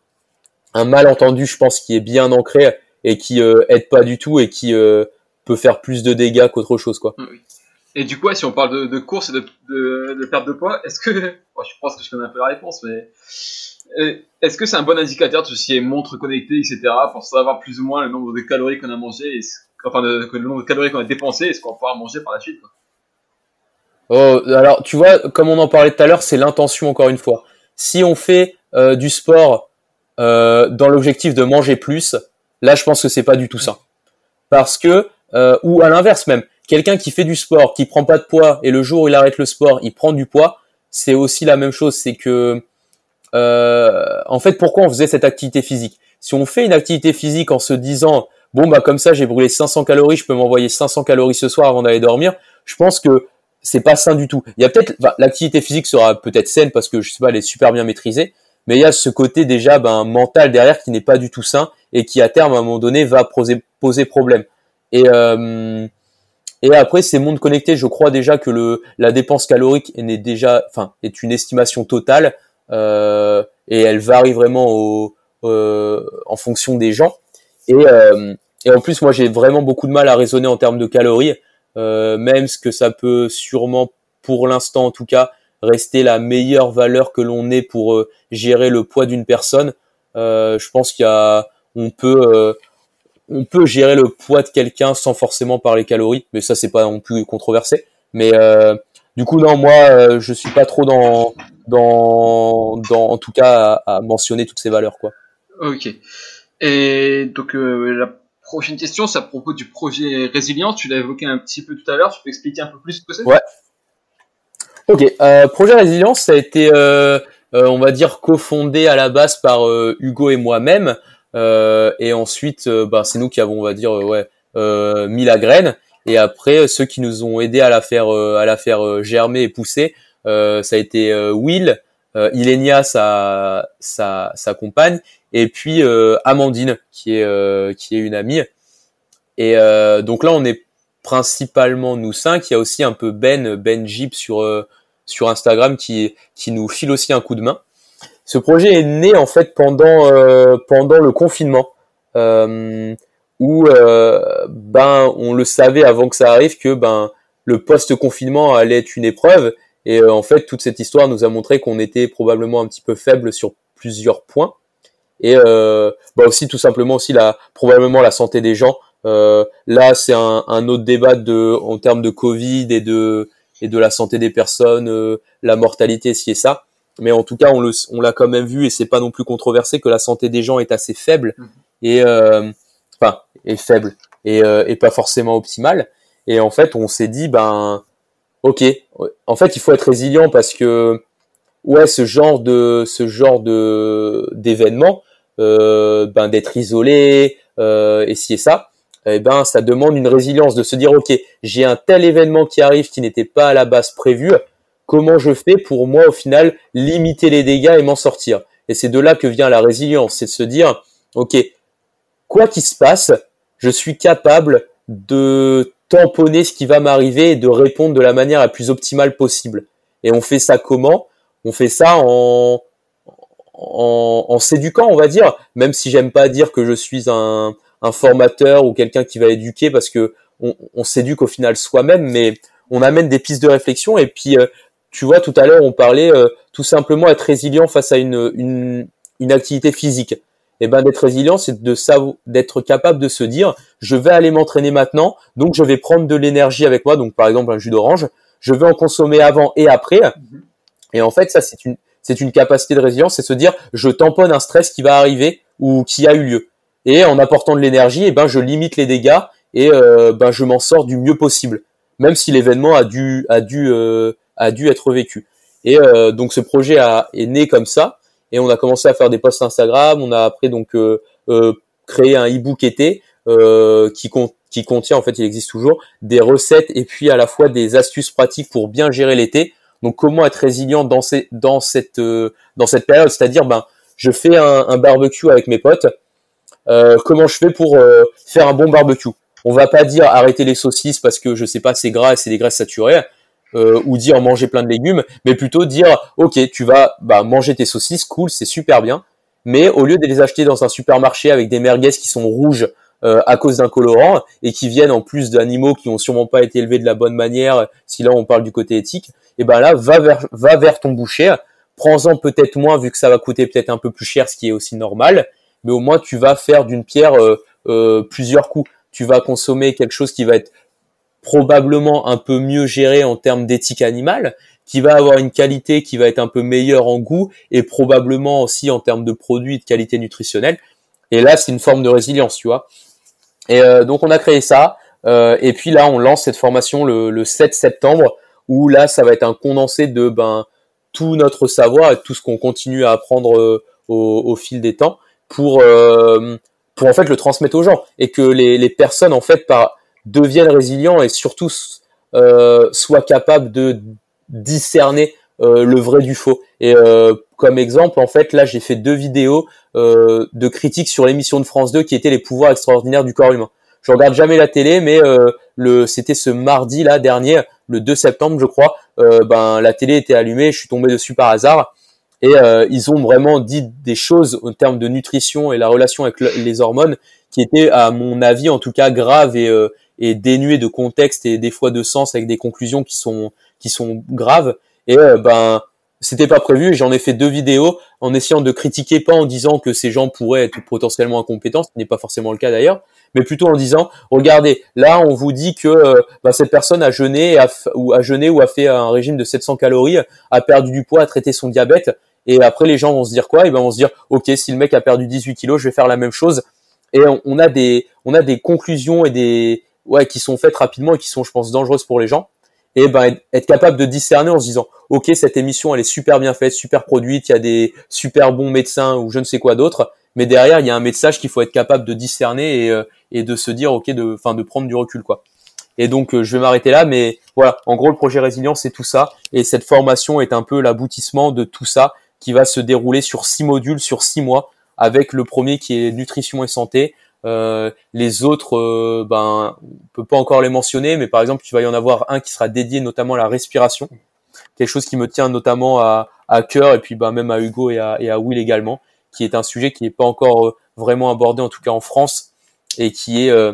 [0.75, 4.39] un malentendu, je pense, qui est bien ancré et qui euh, aide pas du tout
[4.39, 5.05] et qui euh,
[5.45, 7.13] peut faire plus de dégâts qu'autre chose, quoi.
[7.19, 7.41] Oui.
[7.95, 10.53] Et du coup, si on parle de, de course et de, de, de, perte de
[10.53, 13.09] poids, est-ce que, je pense que je connais un peu la réponse, mais
[13.99, 16.81] euh, est-ce que c'est un bon indicateur de tout ce qui est montre connectée, etc.,
[17.11, 19.41] pour savoir plus ou moins le nombre de calories qu'on a mangé et
[19.85, 22.21] enfin de, que le nombre de calories qu'on a dépensé et ce qu'on pouvoir manger
[22.23, 22.59] par la suite.
[24.09, 27.17] Oh, alors tu vois, comme on en parlait tout à l'heure, c'est l'intention encore une
[27.17, 27.43] fois.
[27.75, 29.69] Si on fait euh, du sport
[30.19, 32.15] euh, dans l'objectif de manger plus,
[32.61, 33.79] là je pense que c'est pas du tout ça.
[34.49, 38.17] Parce que euh, ou à l'inverse même, quelqu'un qui fait du sport, qui prend pas
[38.17, 40.59] de poids et le jour où il arrête le sport, il prend du poids,
[40.89, 41.95] c'est aussi la même chose.
[41.95, 42.63] C'est que
[43.35, 45.99] euh, en fait, pourquoi on faisait cette activité physique?
[46.19, 49.49] Si on fait une activité physique en se disant bon bah comme ça j'ai brûlé
[49.49, 52.35] 500 calories, je peux m'envoyer 500 calories ce soir avant d'aller dormir,
[52.65, 53.27] je pense que
[53.61, 54.43] c'est pas sain du tout.
[54.57, 57.35] Il y a peut-être l'activité physique sera peut-être saine parce que je sais pas elle
[57.37, 58.33] est super bien maîtrisée,
[58.67, 61.43] mais il y a ce côté déjà ben, mental derrière qui n'est pas du tout
[61.43, 64.43] sain et qui à terme à un moment donné va poser, poser problème.
[64.91, 65.87] Et euh,
[66.63, 70.63] et après ces mondes connectés, je crois déjà que le la dépense calorique est déjà,
[70.69, 72.35] enfin est une estimation totale
[72.71, 77.17] euh, et elle varie vraiment au, euh, en fonction des gens.
[77.67, 78.33] Et euh,
[78.63, 81.35] et en plus moi j'ai vraiment beaucoup de mal à raisonner en termes de calories,
[81.75, 83.91] euh, même ce que ça peut sûrement
[84.21, 88.69] pour l'instant en tout cas rester la meilleure valeur que l'on ait pour euh, gérer
[88.69, 89.73] le poids d'une personne.
[90.15, 92.55] Euh, je pense qu'il y a, on peut,
[93.29, 96.83] on peut gérer le poids de quelqu'un sans forcément parler calories, mais ça c'est pas
[96.83, 97.85] non plus controversé.
[98.13, 98.31] Mais
[99.17, 101.33] du coup non, moi je suis pas trop dans,
[101.67, 105.11] dans, dans en tout cas à, mentionner toutes ces valeurs quoi.
[105.59, 105.87] Ok.
[106.61, 108.13] Et donc la
[108.43, 110.75] prochaine question, c'est à propos du projet Résilience.
[110.75, 112.13] Tu l'as évoqué un petit peu tout à l'heure.
[112.13, 113.23] Tu peux expliquer un peu plus ce que c'est?
[113.23, 113.39] Ouais.
[114.87, 117.17] Ok, euh, projet résilience, ça a été, euh,
[117.55, 119.61] euh, on va dire, cofondé à la base par
[119.99, 120.95] Hugo et moi-même,
[121.35, 125.75] et ensuite, bah, c'est nous qui avons, on va dire, ouais, mis la graine.
[126.05, 129.49] Et après, ceux qui nous ont aidés à la faire, à la faire germer et
[129.49, 131.81] pousser, ça a été Will,
[132.15, 134.99] Ilenia, sa, sa, sa compagne,
[135.31, 135.81] et puis
[136.25, 138.41] Amandine, qui est, qui est une amie.
[139.37, 139.55] Et
[140.03, 140.63] donc là, on est
[141.03, 142.49] principalement nous cinq.
[142.49, 144.67] Il y a aussi un peu Ben, Ben Jeep sur euh,
[145.05, 147.59] sur Instagram qui qui nous file aussi un coup de main.
[148.25, 151.69] Ce projet est né en fait pendant euh, pendant le confinement
[152.15, 152.95] euh,
[153.39, 153.65] où
[154.49, 157.11] ben on le savait avant que ça arrive que ben
[157.45, 159.53] le post confinement allait être une épreuve.
[159.85, 162.95] Et en fait toute cette histoire nous a montré qu'on était probablement un petit peu
[162.95, 164.53] faible sur plusieurs points.
[165.23, 168.77] Et euh, bah aussi tout simplement aussi la probablement la santé des gens.
[169.05, 173.29] Euh, là, c'est un, un, autre débat de, en termes de Covid et de,
[173.61, 176.63] et de la santé des personnes, euh, la mortalité, ci et ça.
[176.99, 179.11] Mais en tout cas, on, le, on l'a quand même vu et c'est pas non
[179.11, 181.49] plus controversé que la santé des gens est assez faible mhm.
[181.81, 182.51] et euh,
[182.99, 185.87] enfin est faible et, et pas forcément optimale.
[186.27, 187.83] Et en fait, on s'est dit ben
[188.43, 188.63] ok,
[189.27, 191.01] en fait, il faut être résilient parce que
[191.63, 195.03] ouais, ce genre de ce genre de d'événement,
[195.39, 198.69] euh, ben d'être isolé euh, et ci et ça,
[199.05, 202.61] eh ben ça demande une résilience de se dire ok j'ai un tel événement qui
[202.61, 204.31] arrive qui n'était pas à la base prévu
[204.85, 208.41] comment je fais pour moi au final limiter les dégâts et m'en sortir.
[208.67, 210.83] Et c'est de là que vient la résilience c'est de se dire
[211.15, 211.35] ok
[212.27, 213.11] quoi qu'il se passe
[213.57, 218.39] je suis capable de tamponner ce qui va m'arriver et de répondre de la manière
[218.39, 219.67] la plus optimale possible.
[220.03, 221.07] Et on fait ça comment?
[221.45, 222.61] On fait ça en
[223.53, 225.35] en, s'éduquant on va dire.
[225.55, 229.27] Même si j'aime pas dire que je suis un un formateur ou quelqu'un qui va
[229.27, 232.33] éduquer parce que on, on s'éduque au final soi-même, mais
[232.71, 234.47] on amène des pistes de réflexion et puis euh,
[234.93, 238.31] tu vois tout à l'heure on parlait euh, tout simplement être résilient face à une,
[238.35, 238.87] une,
[239.19, 240.13] une activité physique.
[240.61, 241.75] Et eh ben d'être résilient, c'est de
[242.25, 246.15] d'être capable de se dire je vais aller m'entraîner maintenant, donc je vais prendre de
[246.15, 248.07] l'énergie avec moi, donc par exemple un jus d'orange,
[248.39, 249.99] je vais en consommer avant et après.
[250.93, 253.89] Et en fait, ça c'est une c'est une capacité de résilience, c'est se dire je
[253.89, 256.47] tamponne un stress qui va arriver ou qui a eu lieu
[256.85, 259.19] et en apportant de l'énergie, et eh ben je limite les dégâts
[259.53, 261.63] et euh, ben je m'en sors du mieux possible,
[261.99, 265.27] même si l'événement a dû a dû euh, a dû être vécu.
[265.63, 267.99] Et euh, donc ce projet a, est né comme ça,
[268.31, 270.01] et on a commencé à faire des posts Instagram.
[270.01, 270.75] On a après donc
[271.85, 274.11] créé un e-book été qui
[274.49, 277.75] qui contient en fait, il existe toujours des recettes et puis à la fois des
[277.75, 279.53] astuces pratiques pour bien gérer l'été.
[279.81, 283.65] Donc comment être résilient dans, ces, dans cette dans cette période, c'est-à-dire ben
[283.97, 285.85] je fais un, barbecue avec mes potes
[286.69, 289.09] euh, comment je fais pour euh, faire un bon barbecue?
[289.45, 292.15] On va pas dire arrêter les saucisses parce que je sais pas c'est gras et
[292.15, 293.01] c'est des graisses saturées.
[293.55, 297.53] Euh, ou dire manger plein de légumes, mais plutôt dire ok tu vas bah, manger
[297.53, 299.03] tes saucisses, cool, c'est super bien,
[299.45, 302.67] mais au lieu de les acheter dans un supermarché avec des merguez qui sont rouges
[303.03, 306.59] à cause d'un colorant et qui viennent en plus d'animaux qui ont sûrement pas été
[306.59, 309.73] élevés de la bonne manière, si là on parle du côté éthique, et ben là
[309.75, 311.35] va vers va vers ton boucher,
[311.75, 314.49] prends-en peut-être moins vu que ça va coûter peut-être un peu plus cher, ce qui
[314.49, 315.27] est aussi normal,
[315.63, 318.69] mais au moins tu vas faire d'une pierre euh, euh, plusieurs coups.
[318.91, 320.51] Tu vas consommer quelque chose qui va être
[321.23, 324.35] probablement un peu mieux géré en termes d'éthique animale,
[324.65, 328.43] qui va avoir une qualité qui va être un peu meilleure en goût et probablement
[328.43, 330.57] aussi en termes de produits de qualité nutritionnelle.
[331.11, 332.67] Et là, c'est une forme de résilience, tu vois.
[333.49, 334.77] Et euh, donc on a créé ça.
[335.05, 338.15] et puis là, on lance cette formation le, le, 7 septembre,
[338.47, 340.45] où là, ça va être un condensé de ben
[340.93, 344.99] tout notre savoir et tout ce qu'on continue à apprendre au, au, fil des temps
[345.27, 346.37] pour euh,
[346.75, 349.77] pour en fait le transmettre aux gens et que les, les personnes en fait par
[350.05, 351.49] deviennent résilients et surtout
[352.13, 353.79] euh, soient capables de
[354.29, 356.41] discerner euh, le vrai du faux.
[356.59, 361.05] Et euh, comme exemple, en fait, là, j'ai fait deux vidéos euh, de critiques sur
[361.05, 363.49] l'émission de France 2 qui était les pouvoirs extraordinaires du corps humain.
[363.81, 365.01] Je regarde jamais la télé, mais
[365.57, 368.77] le c'était ce mardi là dernier, le 2 septembre, je crois.
[368.97, 371.75] ben la télé était allumée, je suis tombé dessus par hasard.
[372.21, 372.31] Et
[372.69, 376.61] ils ont vraiment dit des choses en termes de nutrition et la relation avec les
[376.61, 376.95] hormones
[377.29, 379.49] qui étaient, à mon avis, en tout cas, graves et,
[379.99, 383.69] et dénuées de contexte et des fois de sens avec des conclusions qui sont qui
[383.69, 384.55] sont graves.
[384.87, 385.61] Et euh, ben
[386.03, 386.73] c'était pas prévu.
[386.73, 390.09] J'en ai fait deux vidéos en essayant de critiquer pas en disant que ces gens
[390.09, 392.81] pourraient être potentiellement incompétents, ce n'est pas forcément le cas d'ailleurs,
[393.15, 396.91] mais plutôt en disant regardez, là on vous dit que euh, ben, cette personne a
[396.91, 397.37] jeûné
[397.75, 399.97] ou a jeûné ou a fait un régime de 700 calories,
[400.29, 401.97] a perdu du poids, a traité son diabète.
[402.25, 403.47] Et après les gens vont se dire quoi?
[403.47, 405.73] Et ben vont se dire OK, si le mec a perdu 18 kilos, je vais
[405.73, 406.43] faire la même chose.
[406.93, 410.95] Et on, a des on a des conclusions et des ouais qui sont faites rapidement
[410.95, 412.29] et qui sont je pense dangereuses pour les gens.
[412.75, 416.19] Et ben être capable de discerner en se disant ok cette émission elle est super
[416.19, 419.39] bien faite super produite il y a des super bons médecins ou je ne sais
[419.39, 419.91] quoi d'autre.
[420.15, 422.83] Mais derrière il y a un message qu'il faut être capable de discerner et, euh,
[423.11, 425.23] et de se dire ok de enfin de prendre du recul quoi.
[425.77, 427.57] Et donc euh, je vais m'arrêter là mais voilà.
[427.65, 429.11] En gros le projet résilience c'est tout ça.
[429.33, 433.25] Et cette formation est un peu l'aboutissement de tout ça qui va se dérouler sur
[433.25, 436.95] six modules sur six mois avec le premier qui est nutrition et santé
[437.25, 441.55] euh, les autres, euh, ben, on peut pas encore les mentionner, mais par exemple, tu
[441.55, 443.89] vas y en avoir un qui sera dédié notamment à la respiration,
[444.57, 447.69] quelque chose qui me tient notamment à, à cœur, et puis ben, même à Hugo
[447.69, 448.81] et à, et à Will également,
[449.11, 451.79] qui est un sujet qui n'est pas encore euh, vraiment abordé, en tout cas en
[451.79, 452.31] France,
[452.77, 453.51] et qui est euh,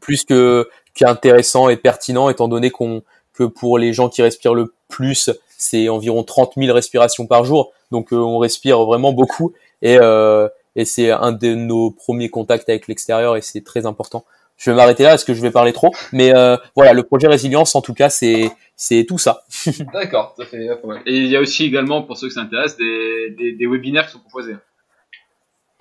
[0.00, 3.02] plus que qu'intéressant et pertinent, étant donné qu'on
[3.32, 7.72] que pour les gens qui respirent le plus, c'est environ 30 000 respirations par jour,
[7.90, 12.88] donc on respire vraiment beaucoup, et euh, et c'est un de nos premiers contacts avec
[12.88, 14.24] l'extérieur et c'est très important.
[14.56, 17.26] Je vais m'arrêter là parce que je vais parler trop, mais euh, voilà, le projet
[17.26, 19.44] résilience en tout cas c'est c'est tout ça.
[19.92, 20.68] D'accord, ça fait
[21.06, 24.12] Et il y a aussi également pour ceux qui s'intéressent des, des, des webinaires qui
[24.12, 24.56] sont proposés.